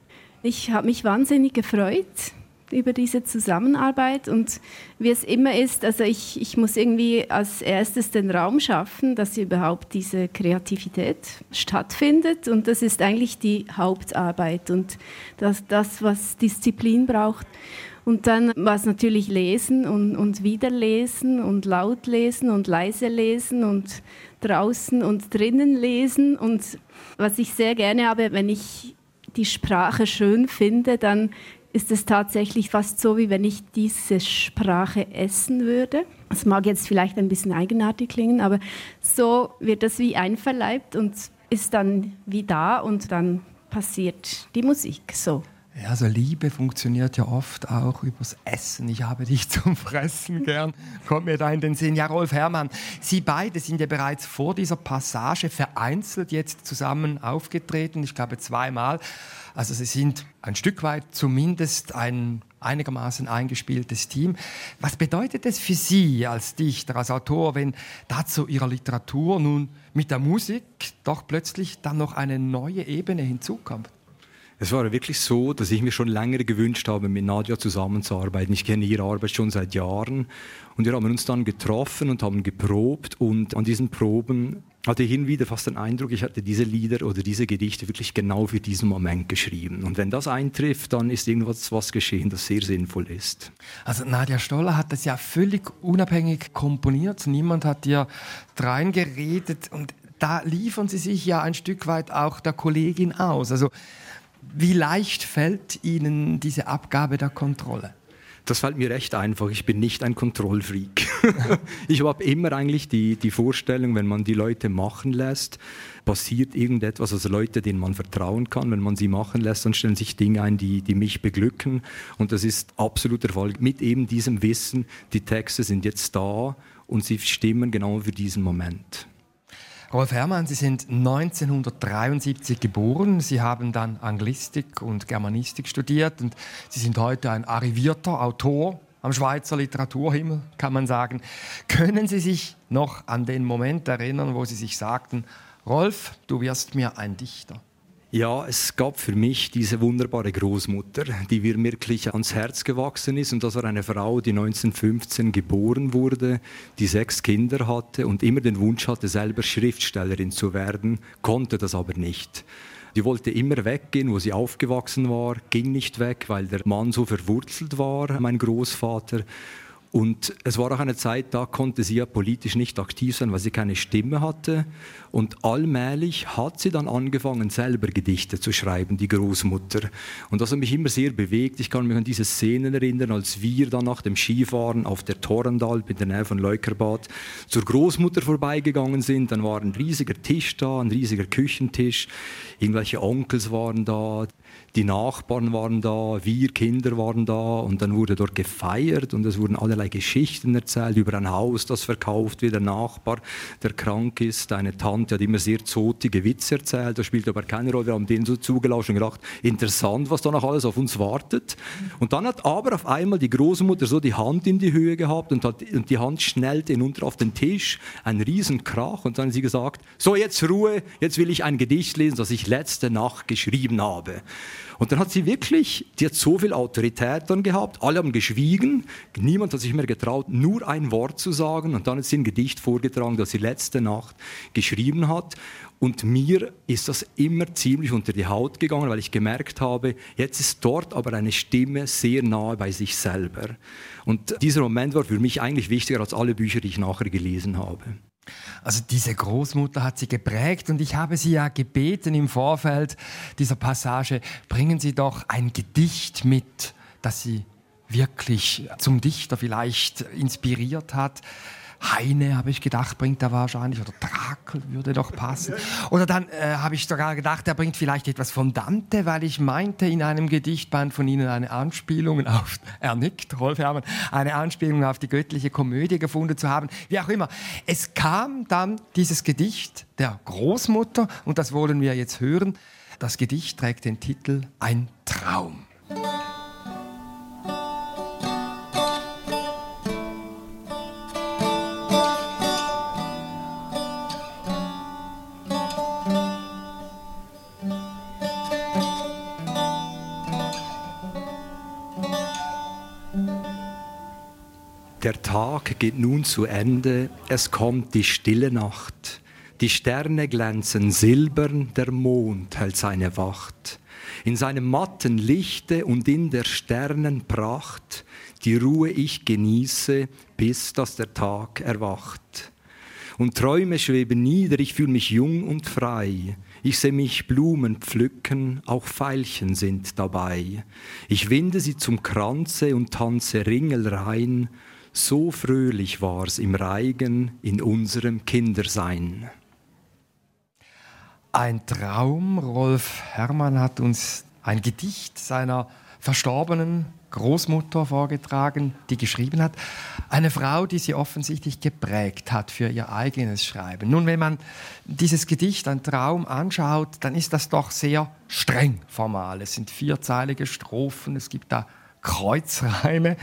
[0.43, 2.05] Ich habe mich wahnsinnig gefreut,
[2.71, 4.59] über diese Zusammenarbeit und
[4.99, 9.37] wie es immer ist, also ich, ich muss irgendwie als erstes den Raum schaffen, dass
[9.37, 11.17] überhaupt diese Kreativität
[11.51, 14.97] stattfindet und das ist eigentlich die Hauptarbeit und
[15.37, 17.47] das, das was Disziplin braucht.
[18.09, 23.07] Und dann war es natürlich lesen und, und wieder lesen und laut lesen und leise
[23.07, 24.01] lesen und
[24.41, 26.35] draußen und drinnen lesen.
[26.35, 26.79] Und
[27.17, 28.95] was ich sehr gerne habe, wenn ich
[29.35, 31.29] die Sprache schön finde, dann
[31.71, 36.03] ist es tatsächlich fast so, wie wenn ich diese Sprache essen würde.
[36.29, 38.59] Das mag jetzt vielleicht ein bisschen eigenartig klingen, aber
[39.01, 41.13] so wird das wie einverleibt und
[41.51, 45.43] ist dann wie da und dann passiert die Musik so.
[45.81, 48.89] Ja, also Liebe funktioniert ja oft auch übers Essen.
[48.89, 50.73] Ich habe dich zum Fressen gern.
[51.07, 51.95] Kommt mir da in den Sinn.
[51.95, 52.69] Ja, Rolf Herrmann,
[52.99, 58.03] Sie beide sind ja bereits vor dieser Passage vereinzelt jetzt zusammen aufgetreten.
[58.03, 58.99] Ich glaube zweimal.
[59.55, 64.35] Also Sie sind ein Stück weit zumindest ein einigermaßen eingespieltes Team.
[64.81, 67.73] Was bedeutet es für Sie als Dichter, als Autor, wenn
[68.09, 70.63] dazu Ihrer Literatur nun mit der Musik
[71.05, 73.89] doch plötzlich dann noch eine neue Ebene hinzukommt?
[74.61, 78.53] Es war wirklich so, dass ich mir schon länger gewünscht habe, mit Nadja zusammenzuarbeiten.
[78.53, 80.27] Ich kenne ihre Arbeit schon seit Jahren
[80.75, 85.11] und wir haben uns dann getroffen und haben geprobt und an diesen Proben hatte ich
[85.11, 88.59] hin wieder fast den Eindruck, ich hatte diese Lieder oder diese Gedichte wirklich genau für
[88.59, 89.83] diesen Moment geschrieben.
[89.83, 93.53] Und wenn das eintrifft, dann ist irgendwas was geschehen, das sehr sinnvoll ist.
[93.85, 97.27] Also Nadja Stoller hat das ja völlig unabhängig komponiert.
[97.27, 98.07] Niemand hat ihr
[98.57, 103.53] reingeredet und da liefern sie sich ja ein Stück weit auch der Kollegin aus.
[103.53, 103.69] Also
[104.55, 107.93] wie leicht fällt Ihnen diese Abgabe der Kontrolle?
[108.45, 109.49] Das fällt mir recht einfach.
[109.51, 111.07] Ich bin nicht ein Kontrollfreak.
[111.87, 115.59] ich habe immer eigentlich die, die Vorstellung, wenn man die Leute machen lässt,
[116.03, 118.71] passiert irgendetwas, also Leute, denen man vertrauen kann.
[118.71, 121.83] Wenn man sie machen lässt, dann stellen sich Dinge ein, die, die mich beglücken.
[122.17, 123.53] Und das ist absolut der Fall.
[123.59, 126.55] Mit eben diesem Wissen, die Texte sind jetzt da
[126.87, 129.05] und sie stimmen genau für diesen Moment.
[129.91, 133.21] Rolf Herrmann, Sie sind 1973 geboren.
[133.21, 136.35] Sie haben dann Anglistik und Germanistik studiert und
[136.69, 141.21] Sie sind heute ein arrivierter Autor am Schweizer Literaturhimmel, kann man sagen.
[141.67, 145.23] Können Sie sich noch an den Moment erinnern, wo Sie sich sagten,
[145.65, 147.59] Rolf, du wirst mir ein Dichter?
[148.11, 153.33] Ja, es gab für mich diese wunderbare Großmutter, die mir wirklich ans Herz gewachsen ist.
[153.33, 156.41] Und das war eine Frau, die 1915 geboren wurde,
[156.79, 161.75] die sechs Kinder hatte und immer den Wunsch hatte, selber Schriftstellerin zu werden, konnte das
[161.75, 162.45] aber nicht.
[162.95, 167.05] Die wollte immer weggehen, wo sie aufgewachsen war, ging nicht weg, weil der Mann so
[167.05, 169.23] verwurzelt war, mein Großvater.
[169.91, 173.39] Und es war auch eine Zeit, da konnte sie ja politisch nicht aktiv sein, weil
[173.39, 174.65] sie keine Stimme hatte.
[175.11, 179.89] Und allmählich hat sie dann angefangen, selber Gedichte zu schreiben, die Großmutter.
[180.29, 181.59] Und das hat mich immer sehr bewegt.
[181.59, 185.21] Ich kann mich an diese Szenen erinnern, als wir dann nach dem Skifahren auf der
[185.21, 187.07] Torrendalp in der Nähe von Leukerbad
[187.47, 189.31] zur Großmutter vorbeigegangen sind.
[189.31, 192.07] Dann war ein riesiger Tisch da, ein riesiger Küchentisch.
[192.59, 194.27] Irgendwelche Onkels waren da
[194.75, 199.39] die Nachbarn waren da, wir Kinder waren da und dann wurde dort gefeiert und es
[199.39, 203.19] wurden allerlei Geschichten erzählt über ein Haus, das verkauft wird, der Nachbar,
[203.63, 207.71] der krank ist, eine Tante hat immer sehr zotige Witze erzählt, das spielt aber keine
[207.71, 210.99] Rolle, wir haben denen so zugelauscht und gedacht, interessant, was da noch alles auf uns
[210.99, 211.57] wartet.
[211.99, 215.31] Und dann hat aber auf einmal die Großmutter so die Hand in die Höhe gehabt
[215.31, 219.33] und, hat, und die Hand schnellte hinunter auf den Tisch, ein Riesenkrach und dann hat
[219.33, 223.27] sie gesagt, so jetzt Ruhe, jetzt will ich ein Gedicht lesen, das ich letzte Nacht
[223.27, 224.21] geschrieben habe.
[224.79, 228.85] Und dann hat sie wirklich, die hat so viel Autorität dann gehabt, alle haben geschwiegen,
[229.17, 231.75] niemand hat sich mehr getraut, nur ein Wort zu sagen.
[231.75, 234.15] Und dann hat sie ein Gedicht vorgetragen, das sie letzte Nacht
[234.53, 235.35] geschrieben hat.
[235.79, 240.39] Und mir ist das immer ziemlich unter die Haut gegangen, weil ich gemerkt habe, jetzt
[240.39, 243.57] ist dort aber eine Stimme sehr nahe bei sich selber.
[244.05, 247.57] Und dieser Moment war für mich eigentlich wichtiger als alle Bücher, die ich nachher gelesen
[247.57, 247.83] habe.
[248.63, 252.97] Also diese Großmutter hat sie geprägt und ich habe sie ja gebeten im Vorfeld
[253.37, 257.45] dieser Passage, bringen Sie doch ein Gedicht mit, das Sie
[257.87, 261.21] wirklich zum Dichter vielleicht inspiriert hat.
[261.81, 265.53] Heine, habe ich gedacht, bringt er wahrscheinlich, oder Drakel würde doch passen.
[265.91, 269.39] Oder dann äh, habe ich sogar gedacht, er bringt vielleicht etwas von Dante, weil ich
[269.39, 274.83] meinte in einem Gedichtband von Ihnen eine Anspielung auf, er nickt, Rolf Herrmann, eine Anspielung
[274.83, 276.67] auf die göttliche Komödie gefunden zu haben.
[276.89, 277.29] Wie auch immer.
[277.65, 282.57] Es kam dann dieses Gedicht der Großmutter und das wollen wir jetzt hören.
[282.99, 285.68] Das Gedicht trägt den Titel Ein Traum.
[305.79, 309.21] Geht nun zu Ende, es kommt die stille Nacht.
[309.61, 313.79] Die Sterne glänzen silbern, der Mond hält seine Wacht.
[314.25, 318.05] In seinem matten Lichte und in der Sternenpracht
[318.43, 320.07] die Ruhe ich genieße,
[320.37, 322.51] bis dass der Tag erwacht.
[323.17, 326.37] Und Träume schweben nieder, ich fühle mich jung und frei.
[326.63, 330.63] Ich seh mich Blumen pflücken, auch Veilchen sind dabei.
[331.07, 334.49] Ich winde sie zum Kranze und tanze Ringelrein.
[334.93, 339.29] So fröhlich war's im Reigen in unserem Kindersein.
[341.31, 345.67] Ein Traum, Rolf Herrmann hat uns ein Gedicht seiner
[345.99, 349.53] verstorbenen Großmutter vorgetragen, die geschrieben hat.
[350.09, 353.89] Eine Frau, die sie offensichtlich geprägt hat für ihr eigenes Schreiben.
[353.89, 354.37] Nun, wenn man
[354.85, 359.41] dieses Gedicht, ein Traum, anschaut, dann ist das doch sehr streng formal.
[359.41, 361.67] Es sind vierzeilige Strophen, es gibt da
[362.01, 363.17] Kreuzreime.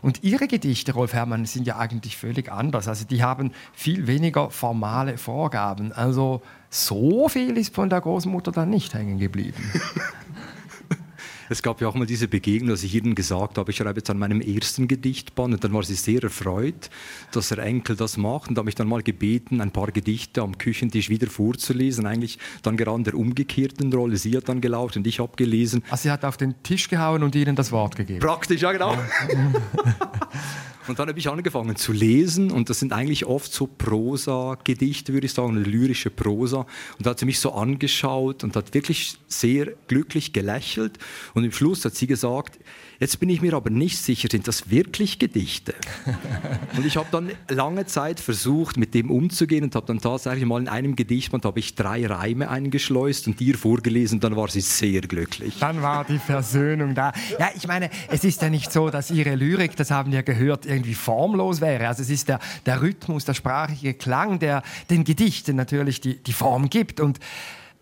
[0.00, 2.88] Und ihre Gedichte, Rolf Herrmann, sind ja eigentlich völlig anders.
[2.88, 5.92] Also die haben viel weniger formale Vorgaben.
[5.92, 9.62] Also so viel ist von der Großmutter dann nicht hängen geblieben.
[11.52, 14.08] Es gab ja auch mal diese Begegnung, dass ich ihnen gesagt habe, ich schreibe jetzt
[14.08, 16.88] an meinem ersten Gedichtband und dann war sie sehr erfreut,
[17.30, 20.56] dass der Enkel das macht und habe mich dann mal gebeten, ein paar Gedichte am
[20.56, 22.06] Küchentisch wieder vorzulesen.
[22.06, 24.16] Eigentlich dann gerade in der umgekehrten Rolle.
[24.16, 25.84] Sie hat dann gelaufen und ich habe gelesen.
[25.90, 28.20] Also sie hat auf den Tisch gehauen und ihnen das Wort gegeben.
[28.20, 28.96] Praktisch, ja genau.
[30.88, 35.26] Und dann habe ich angefangen zu lesen und das sind eigentlich oft so Prosa-Gedichte, würde
[35.26, 36.66] ich sagen, eine lyrische Prosa.
[36.98, 40.98] Und da hat sie mich so angeschaut und hat wirklich sehr glücklich gelächelt.
[41.34, 42.58] Und im Schluss hat sie gesagt,
[43.02, 45.74] Jetzt bin ich mir aber nicht sicher, sind das wirklich Gedichte?
[46.76, 50.60] und ich habe dann lange Zeit versucht, mit dem umzugehen und habe dann tatsächlich mal
[50.60, 54.20] in einem Gedichtband habe ich drei Reime eingeschleust und dir vorgelesen.
[54.20, 55.56] Dann war sie sehr glücklich.
[55.58, 57.12] Dann war die Versöhnung da.
[57.40, 60.64] Ja, ich meine, es ist ja nicht so, dass ihre Lyrik, das haben wir gehört,
[60.72, 61.88] irgendwie formlos wäre.
[61.88, 66.32] Also es ist der, der Rhythmus, der sprachliche Klang, der den Gedichten natürlich die, die
[66.32, 67.00] Form gibt.
[67.00, 67.18] Und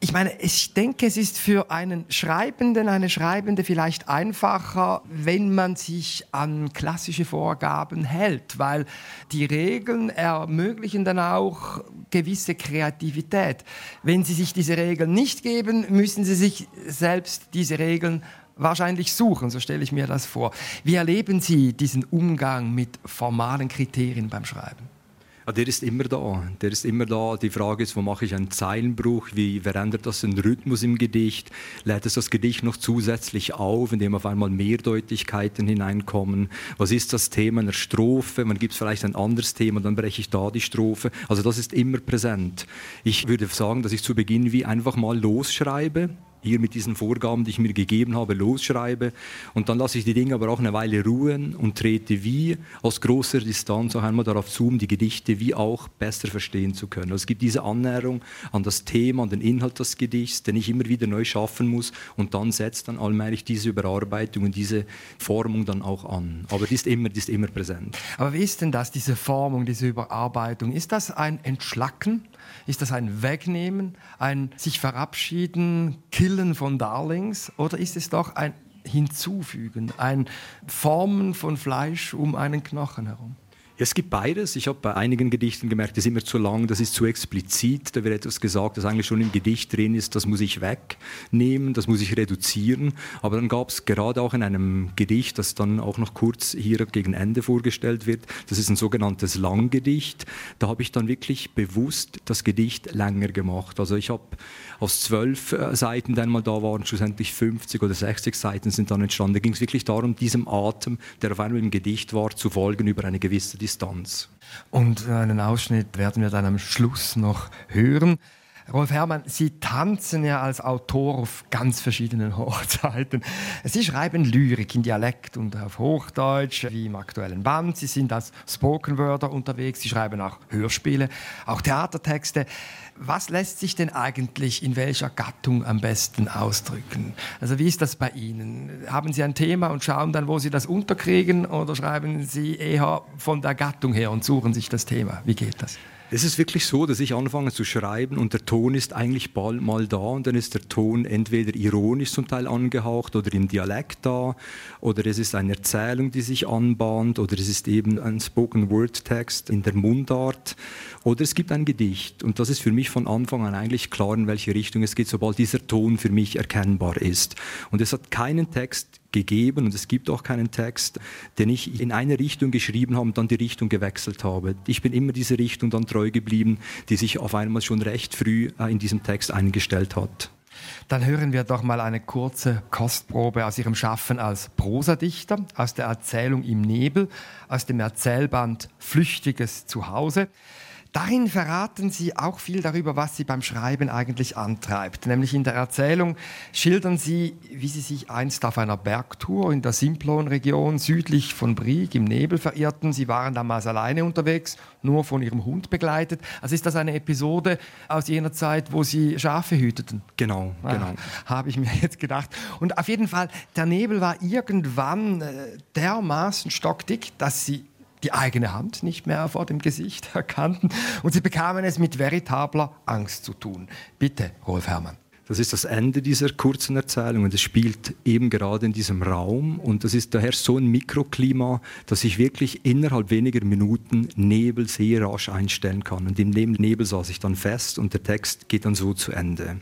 [0.03, 5.76] ich meine, ich denke, es ist für einen Schreibenden, eine Schreibende vielleicht einfacher, wenn man
[5.76, 8.86] sich an klassische Vorgaben hält, weil
[9.30, 13.59] die Regeln ermöglichen dann auch gewisse Kreativität.
[14.03, 18.22] Wenn Sie sich diese Regeln nicht geben, müssen Sie sich selbst diese Regeln
[18.61, 20.53] wahrscheinlich suchen, so stelle ich mir das vor.
[20.85, 24.91] Wie erleben Sie diesen Umgang mit formalen Kriterien beim Schreiben?
[25.47, 26.45] Ja, der ist immer da.
[26.61, 27.37] Der ist immer da.
[27.37, 29.31] Die Frage ist, wo mache ich einen Zeilenbruch?
[29.35, 31.51] Wie verändert das den Rhythmus im Gedicht?
[31.83, 36.51] Lädt es das Gedicht noch zusätzlich auf, indem auf einmal Mehrdeutigkeiten hineinkommen?
[36.77, 38.45] Was ist das Thema einer Strophe?
[38.45, 41.11] Man gibt vielleicht ein anderes Thema, dann breche ich da die Strophe.
[41.29, 42.67] Also das ist immer präsent.
[43.03, 46.11] Ich würde sagen, dass ich zu Beginn wie einfach mal losschreibe
[46.43, 49.12] hier mit diesen Vorgaben, die ich mir gegeben habe, losschreibe.
[49.55, 53.01] Und dann lasse ich die Dinge aber auch eine Weile ruhen und trete wie aus
[53.01, 57.12] großer Distanz auch einmal darauf zu, um die Gedichte wie auch besser verstehen zu können.
[57.12, 58.22] Also es gibt diese Annäherung
[58.53, 61.93] an das Thema, an den Inhalt des Gedichts, den ich immer wieder neu schaffen muss.
[62.16, 64.86] Und dann setzt dann allmählich diese Überarbeitung und diese
[65.18, 66.47] Formung dann auch an.
[66.51, 67.97] Aber die ist immer, die ist immer präsent.
[68.16, 70.72] Aber wie ist denn das, diese Formung, diese Überarbeitung?
[70.72, 72.22] Ist das ein Entschlacken?
[72.66, 77.53] Ist das ein Wegnehmen, ein sich verabschieden, Killen von Darlings?
[77.57, 80.28] Oder ist es doch ein Hinzufügen, ein
[80.66, 83.36] Formen von Fleisch um einen Knochen herum?
[83.83, 84.57] Es gibt beides.
[84.57, 87.97] Ich habe bei einigen Gedichten gemerkt, das ist immer zu lang, das ist zu explizit.
[87.97, 91.72] Da wird etwas gesagt, das eigentlich schon im Gedicht drin ist, das muss ich wegnehmen,
[91.72, 92.93] das muss ich reduzieren.
[93.22, 96.85] Aber dann gab es gerade auch in einem Gedicht, das dann auch noch kurz hier
[96.85, 100.26] gegen Ende vorgestellt wird, das ist ein sogenanntes Langgedicht.
[100.59, 103.81] Da habe ich dann wirklich bewusst das Gedicht länger gemacht.
[103.81, 104.24] Also ich habe
[104.78, 109.01] aus zwölf äh, Seiten, die einmal da waren, schlussendlich 50 oder 60 Seiten sind dann
[109.01, 109.33] entstanden.
[109.33, 112.87] Da ging es wirklich darum, diesem Atem, der auf einmal im Gedicht war, zu folgen
[112.87, 113.70] über eine gewisse Distanz.
[114.71, 118.18] Und einen Ausschnitt werden wir dann am Schluss noch hören.
[118.73, 123.25] Rolf Herrmann, Sie tanzen ja als Autor auf ganz verschiedenen Hochzeiten.
[123.64, 127.77] Sie schreiben Lyrik in Dialekt und auf Hochdeutsch, wie im aktuellen Band.
[127.77, 129.81] Sie sind als Spoken Worder unterwegs.
[129.81, 131.09] Sie schreiben auch Hörspiele,
[131.47, 132.47] auch Theatertexte.
[133.03, 137.15] Was lässt sich denn eigentlich in welcher Gattung am besten ausdrücken?
[137.41, 138.85] Also wie ist das bei Ihnen?
[138.89, 143.01] Haben Sie ein Thema und schauen dann, wo Sie das unterkriegen oder schreiben Sie eher
[143.17, 145.23] von der Gattung her und suchen sich das Thema?
[145.25, 145.79] Wie geht das?
[146.13, 149.63] Es ist wirklich so, dass ich anfange zu schreiben und der Ton ist eigentlich bald
[149.63, 153.99] mal da und dann ist der Ton entweder ironisch zum Teil angehaucht oder im Dialekt
[154.03, 154.35] da
[154.81, 159.05] oder es ist eine Erzählung, die sich anbahnt oder es ist eben ein Spoken Word
[159.05, 160.57] Text in der Mundart
[161.05, 164.15] oder es gibt ein Gedicht und das ist für mich von Anfang an eigentlich klar,
[164.15, 167.37] in welche Richtung es geht, sobald dieser Ton für mich erkennbar ist.
[167.71, 171.01] Und es hat keinen Text gegeben und es gibt auch keinen Text,
[171.39, 174.55] den ich in eine Richtung geschrieben habe und dann die Richtung gewechselt habe.
[174.67, 176.59] Ich bin immer dieser Richtung dann treu geblieben,
[176.89, 180.31] die sich auf einmal schon recht früh äh, in diesem Text eingestellt hat.
[180.89, 185.87] Dann hören wir doch mal eine kurze Kostprobe aus Ihrem Schaffen als Prosadichter, aus der
[185.87, 187.09] Erzählung Im Nebel,
[187.49, 190.29] aus dem Erzählband Flüchtiges Zuhause.
[190.93, 195.07] Darin verraten Sie auch viel darüber, was Sie beim Schreiben eigentlich antreibt.
[195.07, 196.16] Nämlich in der Erzählung
[196.53, 201.95] schildern Sie, wie Sie sich einst auf einer Bergtour in der Simplon-Region südlich von Brieg
[201.95, 202.93] im Nebel verirrten.
[202.93, 206.20] Sie waren damals alleine unterwegs, nur von Ihrem Hund begleitet.
[206.41, 210.03] Also ist das eine Episode aus jener Zeit, wo Sie Schafe hüteten?
[210.16, 210.95] Genau, ah, genau.
[211.26, 212.30] Habe ich mir jetzt gedacht.
[212.59, 217.64] Und auf jeden Fall, der Nebel war irgendwann äh, dermaßen stockdick, dass Sie
[218.03, 220.71] die eigene Hand nicht mehr vor dem Gesicht erkannten
[221.03, 223.69] und sie bekamen es mit veritabler Angst zu tun.
[223.99, 224.97] Bitte, Rolf Herrmann.
[225.31, 229.61] Das ist das Ende dieser kurzen Erzählung und es spielt eben gerade in diesem Raum
[229.61, 235.07] und das ist daher so ein Mikroklima, dass ich wirklich innerhalb weniger Minuten Nebel sehr
[235.07, 236.09] rasch einstellen kann.
[236.09, 239.61] Und im Nebel saß ich dann fest und der Text geht dann so zu Ende.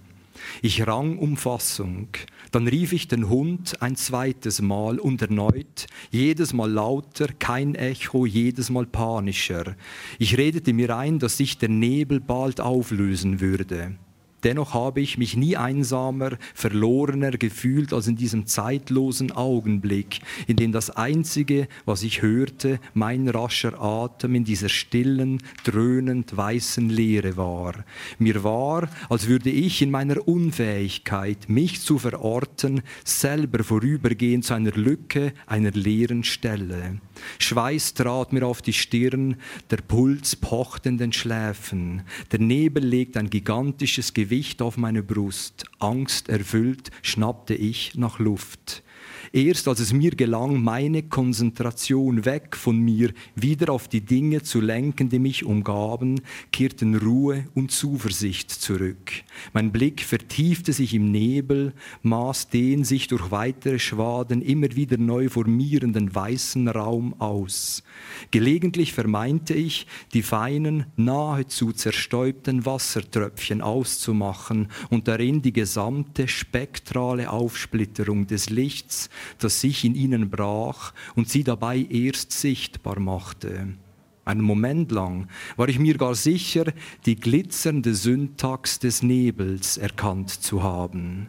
[0.63, 2.09] Ich rang um Fassung.
[2.51, 8.27] Dann rief ich den Hund ein zweites Mal und erneut, jedes Mal lauter, kein Echo,
[8.27, 9.77] jedes Mal panischer.
[10.19, 13.97] Ich redete mir ein, dass sich der Nebel bald auflösen würde.
[14.45, 20.73] Dennoch habe ich mich nie einsamer, verlorener gefühlt als in diesem zeitlosen Augenblick, in dem
[20.73, 27.85] das Einzige, was ich hörte, mein rascher Atem in dieser stillen, dröhnend weißen Leere war.
[28.19, 34.73] Mir war, als würde ich in meiner Unfähigkeit, mich zu verorten, selber vorübergehen zu einer
[34.73, 37.01] Lücke, einer leeren Stelle.
[37.39, 39.37] Schweiß trat mir auf die Stirn,
[39.71, 42.03] der Puls pocht in den Schläfen,
[42.33, 48.83] der Nebel legt ein gigantisches Gewicht auf meine Brust, Angst erfüllt, schnappte ich nach Luft.
[49.33, 54.61] Erst als es mir gelang, meine Konzentration weg von mir wieder auf die Dinge zu
[54.61, 59.13] lenken, die mich umgaben, kehrten Ruhe und Zuversicht zurück.
[59.53, 65.29] Mein Blick vertiefte sich im Nebel, maß den sich durch weitere Schwaden immer wieder neu
[65.29, 67.83] formierenden weißen Raum aus.
[68.31, 78.27] Gelegentlich vermeinte ich, die feinen, nahezu zerstäubten Wassertröpfchen auszumachen und darin die gesamte spektrale Aufsplitterung
[78.27, 83.75] des Lichts das sich in ihnen brach und sie dabei erst sichtbar machte.
[84.25, 86.65] Einen Moment lang war ich mir gar sicher,
[87.07, 91.29] die glitzernde Syntax des Nebels erkannt zu haben.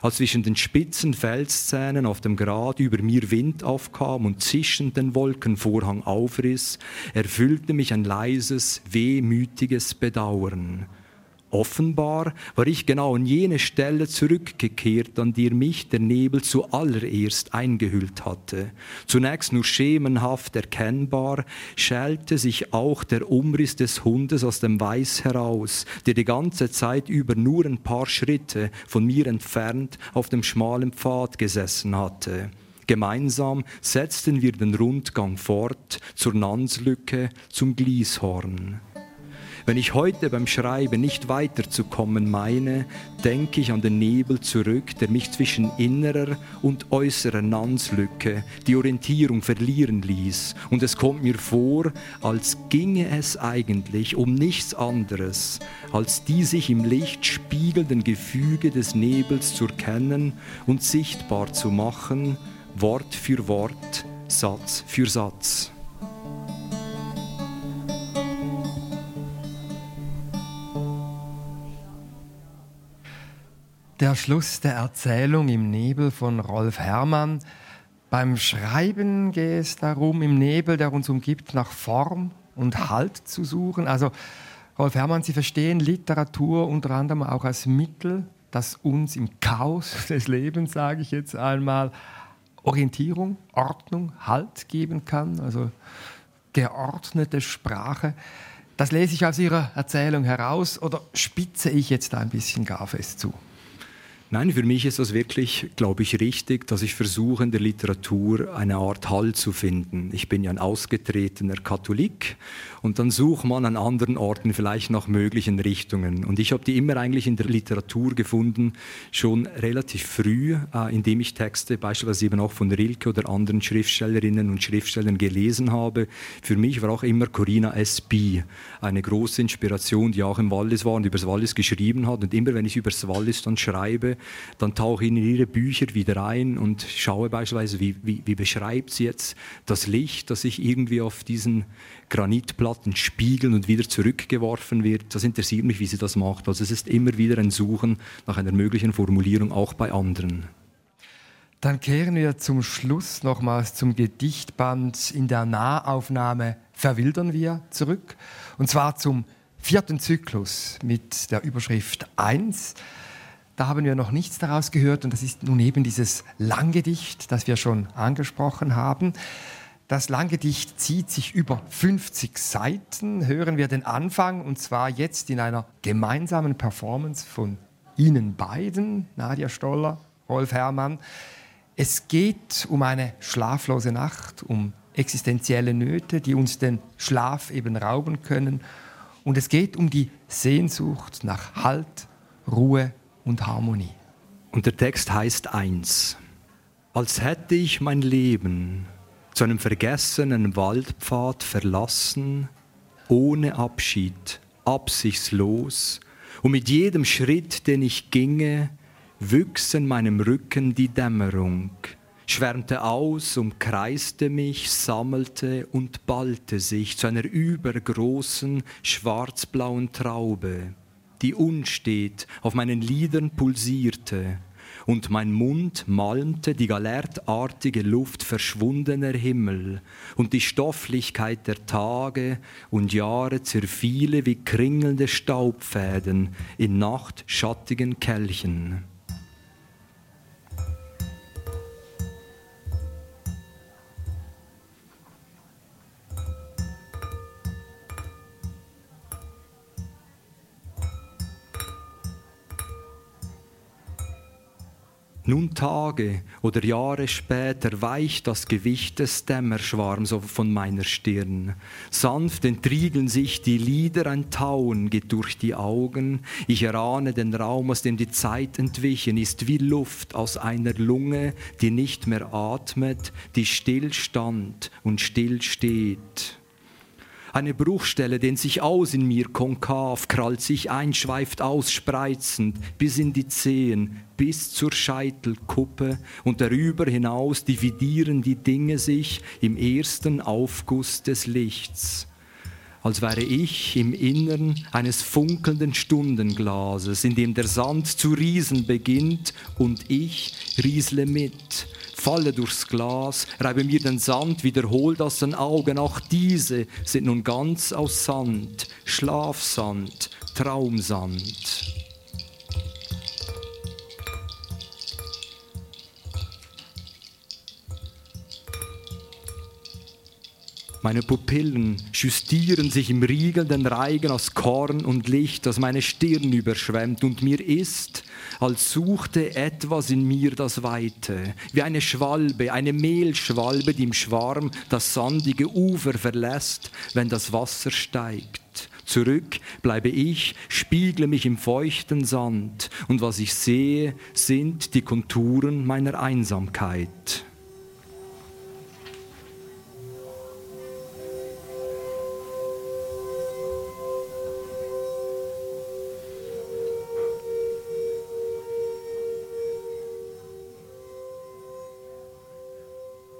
[0.00, 5.14] Als zwischen den spitzen Felszähnen auf dem Grat über mir Wind aufkam und zischend den
[5.14, 6.78] Wolkenvorhang aufriss,
[7.12, 10.86] erfüllte mich ein leises, wehmütiges Bedauern.
[11.50, 18.24] Offenbar war ich genau an jene Stelle zurückgekehrt, an der mich der Nebel zuallererst eingehüllt
[18.24, 18.70] hatte.
[19.06, 21.44] Zunächst nur schemenhaft erkennbar,
[21.74, 27.08] schälte sich auch der Umriss des Hundes aus dem Weiß heraus, der die ganze Zeit
[27.08, 32.50] über nur ein paar Schritte von mir entfernt auf dem schmalen Pfad gesessen hatte.
[32.86, 38.80] Gemeinsam setzten wir den Rundgang fort zur Nanslücke, zum Glieshorn.
[39.70, 42.86] Wenn ich heute beim Schreiben nicht weiterzukommen meine,
[43.22, 49.42] denke ich an den Nebel zurück, der mich zwischen innerer und äußerer Nanslücke die Orientierung
[49.42, 50.56] verlieren ließ.
[50.70, 55.60] Und es kommt mir vor, als ginge es eigentlich um nichts anderes,
[55.92, 60.32] als die sich im Licht spiegelnden Gefüge des Nebels zu erkennen
[60.66, 62.36] und sichtbar zu machen,
[62.74, 65.70] Wort für Wort, Satz für Satz.
[74.00, 77.40] Der Schluss der Erzählung im Nebel von Rolf Herrmann.
[78.08, 83.44] Beim Schreiben geht es darum, im Nebel, der uns umgibt, nach Form und Halt zu
[83.44, 83.86] suchen.
[83.86, 84.10] Also,
[84.78, 90.28] Rolf Herrmann, Sie verstehen Literatur unter anderem auch als Mittel, das uns im Chaos des
[90.28, 91.92] Lebens, sage ich jetzt einmal,
[92.62, 95.40] Orientierung, Ordnung, Halt geben kann.
[95.40, 95.70] Also
[96.54, 98.14] geordnete Sprache.
[98.78, 103.20] Das lese ich aus Ihrer Erzählung heraus oder spitze ich jetzt ein bisschen gar fest
[103.20, 103.34] zu?
[104.32, 108.54] Nein, für mich ist das wirklich, glaube ich, richtig, dass ich versuche, in der Literatur
[108.54, 110.10] eine Art Halt zu finden.
[110.12, 112.36] Ich bin ja ein ausgetretener Katholik
[112.80, 116.24] und dann sucht man an anderen Orten vielleicht nach möglichen Richtungen.
[116.24, 118.74] Und ich habe die immer eigentlich in der Literatur gefunden,
[119.10, 124.48] schon relativ früh, äh, indem ich Texte beispielsweise eben auch von Rilke oder anderen Schriftstellerinnen
[124.48, 126.06] und Schriftstellern gelesen habe.
[126.40, 128.44] Für mich war auch immer Corinna S.B.
[128.80, 132.22] eine große Inspiration, die auch im Wallis war und über das Wallis geschrieben hat.
[132.22, 134.18] Und immer wenn ich über das Wallis dann schreibe,
[134.58, 138.90] dann tauche ich in ihre Bücher wieder ein und schaue beispielsweise, wie, wie, wie beschreibt
[138.90, 141.64] sie jetzt das Licht, das sich irgendwie auf diesen
[142.08, 145.14] Granitplatten spiegeln und wieder zurückgeworfen wird.
[145.14, 146.48] Das interessiert mich, wie sie das macht.
[146.48, 150.44] Also es ist immer wieder ein Suchen nach einer möglichen Formulierung, auch bei anderen.
[151.60, 158.16] Dann kehren wir zum Schluss nochmals zum Gedichtband in der Nahaufnahme Verwildern wir zurück.
[158.56, 159.26] Und zwar zum
[159.58, 162.74] vierten Zyklus mit der Überschrift 1.
[163.60, 167.46] Da haben wir noch nichts daraus gehört und das ist nun eben dieses Langgedicht, das
[167.46, 169.12] wir schon angesprochen haben.
[169.86, 173.26] Das Langgedicht zieht sich über 50 Seiten.
[173.26, 177.58] Hören wir den Anfang und zwar jetzt in einer gemeinsamen Performance von
[177.98, 180.98] Ihnen beiden, Nadia Stoller, Rolf Herrmann.
[181.76, 188.22] Es geht um eine schlaflose Nacht, um existenzielle Nöte, die uns den Schlaf eben rauben
[188.22, 188.62] können.
[189.22, 192.08] Und es geht um die Sehnsucht nach Halt,
[192.50, 192.94] Ruhe
[193.24, 193.94] und Harmonie.
[194.52, 196.16] Und der Text heißt eins.
[196.92, 198.86] Als hätte ich mein Leben
[199.34, 202.48] zu einem vergessenen Waldpfad verlassen,
[203.08, 206.00] ohne Abschied, absichtslos,
[206.42, 208.70] und mit jedem Schritt, den ich ginge,
[209.18, 211.70] wüchs in meinem Rücken die Dämmerung,
[212.26, 220.74] schwärmte aus, umkreiste mich, sammelte und ballte sich zu einer übergroßen, schwarzblauen Traube,
[221.22, 224.38] die unstet auf meinen Lidern pulsierte,
[224.86, 229.82] und mein Mund malmte die galertartige Luft verschwundener Himmel,
[230.16, 232.38] und die Stofflichkeit der Tage
[232.70, 238.89] und Jahre zerfiele wie kringelnde Staubfäden in nachtschattigen Kelchen.
[255.26, 261.56] Nun Tage oder Jahre später weicht das Gewicht des Dämmerschwarms von meiner Stirn.
[261.90, 266.20] Sanft entriegeln sich die Lider, ein Tauen geht durch die Augen.
[266.46, 271.34] Ich erahne den Raum, aus dem die Zeit entwichen ist, wie Luft aus einer Lunge,
[271.60, 276.39] die nicht mehr atmet, die stillstand und still steht.
[277.32, 282.98] Eine Bruchstelle dehnt sich aus in mir konkav, krallt sich ein, schweift aus, spreizend, bis
[282.98, 290.20] in die Zehen, bis zur Scheitelkuppe und darüber hinaus dividieren die Dinge sich im ersten
[290.20, 292.09] Aufguss des Lichts
[292.82, 299.34] als wäre ich im Innern eines funkelnden Stundenglases, in dem der Sand zu riesen beginnt
[299.58, 305.78] und ich riesle mit, falle durchs Glas, reibe mir den Sand, wiederhol aus den Augen,
[305.78, 311.89] auch diese sind nun ganz aus Sand, Schlafsand, Traumsand.
[320.82, 327.04] Meine Pupillen justieren sich im riegelnden Reigen aus Korn und Licht, das meine Stirn überschwemmt,
[327.04, 328.02] und mir ist,
[328.38, 334.50] als suchte etwas in mir das Weite, wie eine Schwalbe, eine Mehlschwalbe, die im Schwarm
[334.70, 338.70] das sandige Ufer verlässt, wenn das Wasser steigt.
[338.86, 345.66] Zurück bleibe ich, spiegle mich im feuchten Sand, und was ich sehe, sind die Konturen
[345.66, 347.26] meiner Einsamkeit.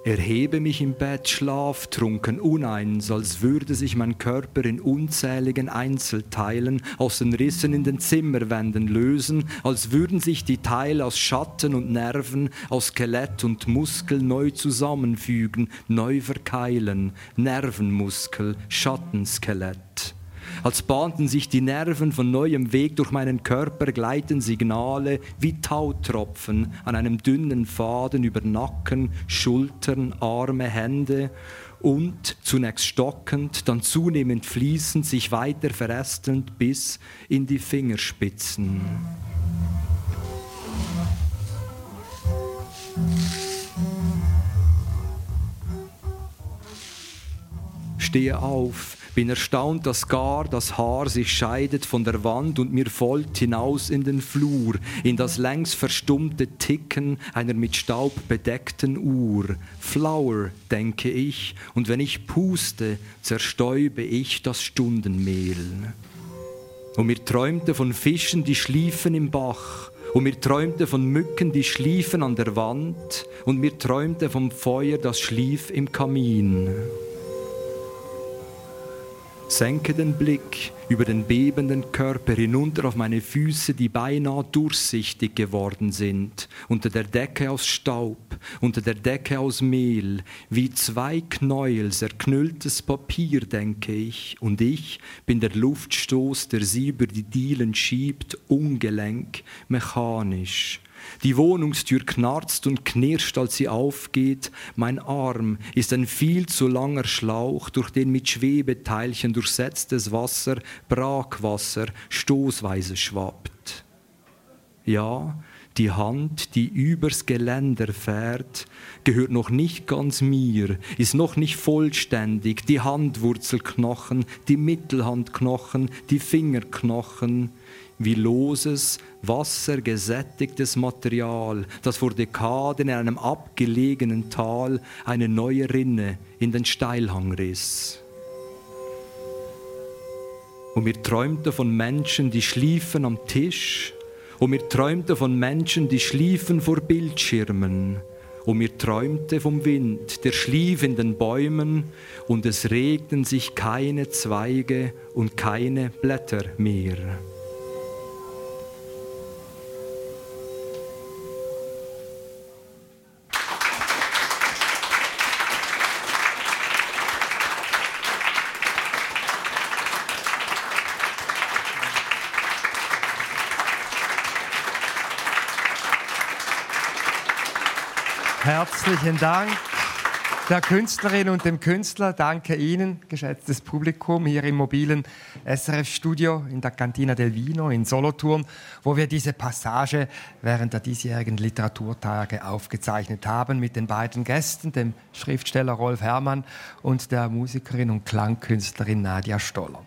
[0.02, 7.18] Erhebe mich im Bett schlaftrunken uneins, als würde sich mein Körper in unzähligen Einzelteilen aus
[7.18, 12.48] den Rissen in den Zimmerwänden lösen, als würden sich die Teile aus Schatten und Nerven,
[12.70, 20.14] aus Skelett und Muskel neu zusammenfügen, neu verkeilen, Nervenmuskel, Schattenskelett.
[20.62, 26.74] Als bahnten sich die Nerven von neuem Weg durch meinen Körper, gleiten Signale wie Tautropfen
[26.84, 31.30] an einem dünnen Faden über Nacken, Schultern, Arme, Hände
[31.80, 37.00] und zunächst stockend, dann zunehmend fließend, sich weiter verästelnd bis
[37.30, 38.82] in die Fingerspitzen.
[47.96, 52.86] Stehe auf, bin erstaunt, dass gar das Haar sich scheidet von der Wand und mir
[52.86, 59.56] folgt hinaus in den Flur, in das längst verstummte Ticken einer mit Staub bedeckten Uhr.
[59.78, 65.92] Flower, denke ich, und wenn ich puste, zerstäube ich das Stundenmehl.
[66.96, 71.62] Und mir träumte von Fischen, die schliefen im Bach, Und mir träumte von Mücken, die
[71.62, 76.68] schliefen an der Wand, und mir träumte vom Feuer, das schlief im Kamin.
[79.50, 85.90] Senke den Blick über den bebenden Körper hinunter auf meine Füße, die beinahe durchsichtig geworden
[85.90, 92.80] sind, unter der Decke aus Staub, unter der Decke aus Mehl, wie zwei Knäuel zerknülltes
[92.80, 99.42] Papier, denke ich, und ich bin der Luftstoß, der sie über die Dielen schiebt, ungelenk,
[99.66, 100.80] mechanisch.
[101.22, 104.50] Die Wohnungstür knarzt und knirscht, als sie aufgeht.
[104.74, 111.86] Mein Arm ist ein viel zu langer Schlauch, durch den mit Schwebeteilchen durchsetztes Wasser, Brackwasser,
[112.08, 113.84] stoßweise schwappt.
[114.86, 115.38] Ja,
[115.80, 118.66] die Hand, die übers Geländer fährt,
[119.04, 122.66] gehört noch nicht ganz mir, ist noch nicht vollständig.
[122.66, 127.48] Die Handwurzelknochen, die Mittelhandknochen, die Fingerknochen,
[127.98, 136.52] wie loses, wassergesättigtes Material, das vor Dekaden in einem abgelegenen Tal eine neue Rinne in
[136.52, 138.00] den Steilhang riss.
[140.74, 143.94] Und mir träumte von Menschen, die schliefen am Tisch,
[144.40, 148.00] und mir träumte von Menschen, die schliefen vor Bildschirmen,
[148.46, 151.84] und mir träumte vom Wind, der schlief in den Bäumen,
[152.26, 156.96] und es regten sich keine Zweige und keine Blätter mehr.
[178.82, 179.50] Herzlichen Dank
[180.48, 182.14] der Künstlerin und dem Künstler.
[182.14, 185.02] Danke Ihnen, geschätztes Publikum, hier im mobilen
[185.44, 188.46] SRF-Studio in der Cantina del Vino in Solothurn,
[188.82, 190.08] wo wir diese Passage
[190.40, 196.44] während der diesjährigen Literaturtage aufgezeichnet haben mit den beiden Gästen, dem Schriftsteller Rolf Herrmann
[196.80, 199.86] und der Musikerin und Klangkünstlerin Nadia Stoller.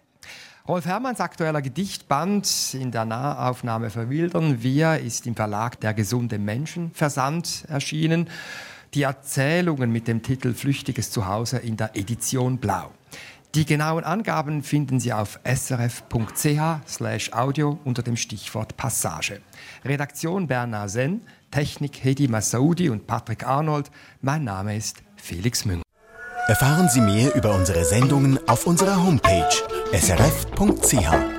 [0.68, 7.66] Rolf Herrmanns aktueller Gedichtband in der Nahaufnahme Verwildern Wir ist im Verlag Der gesunde Menschenversand
[7.70, 8.30] erschienen.
[8.94, 12.92] Die Erzählungen mit dem Titel Flüchtiges Zuhause in der Edition Blau.
[13.56, 16.20] Die genauen Angaben finden Sie auf srf.ch/audio
[17.84, 19.42] unter dem Stichwort Passage.
[19.84, 21.22] Redaktion Bernard Sen,
[21.52, 23.90] Technik Hedi Massaudi und Patrick Arnold.
[24.22, 25.84] Mein Name ist Felix Münger.
[26.48, 29.50] Erfahren Sie mehr über unsere Sendungen auf unserer Homepage
[29.94, 31.33] srf.ch.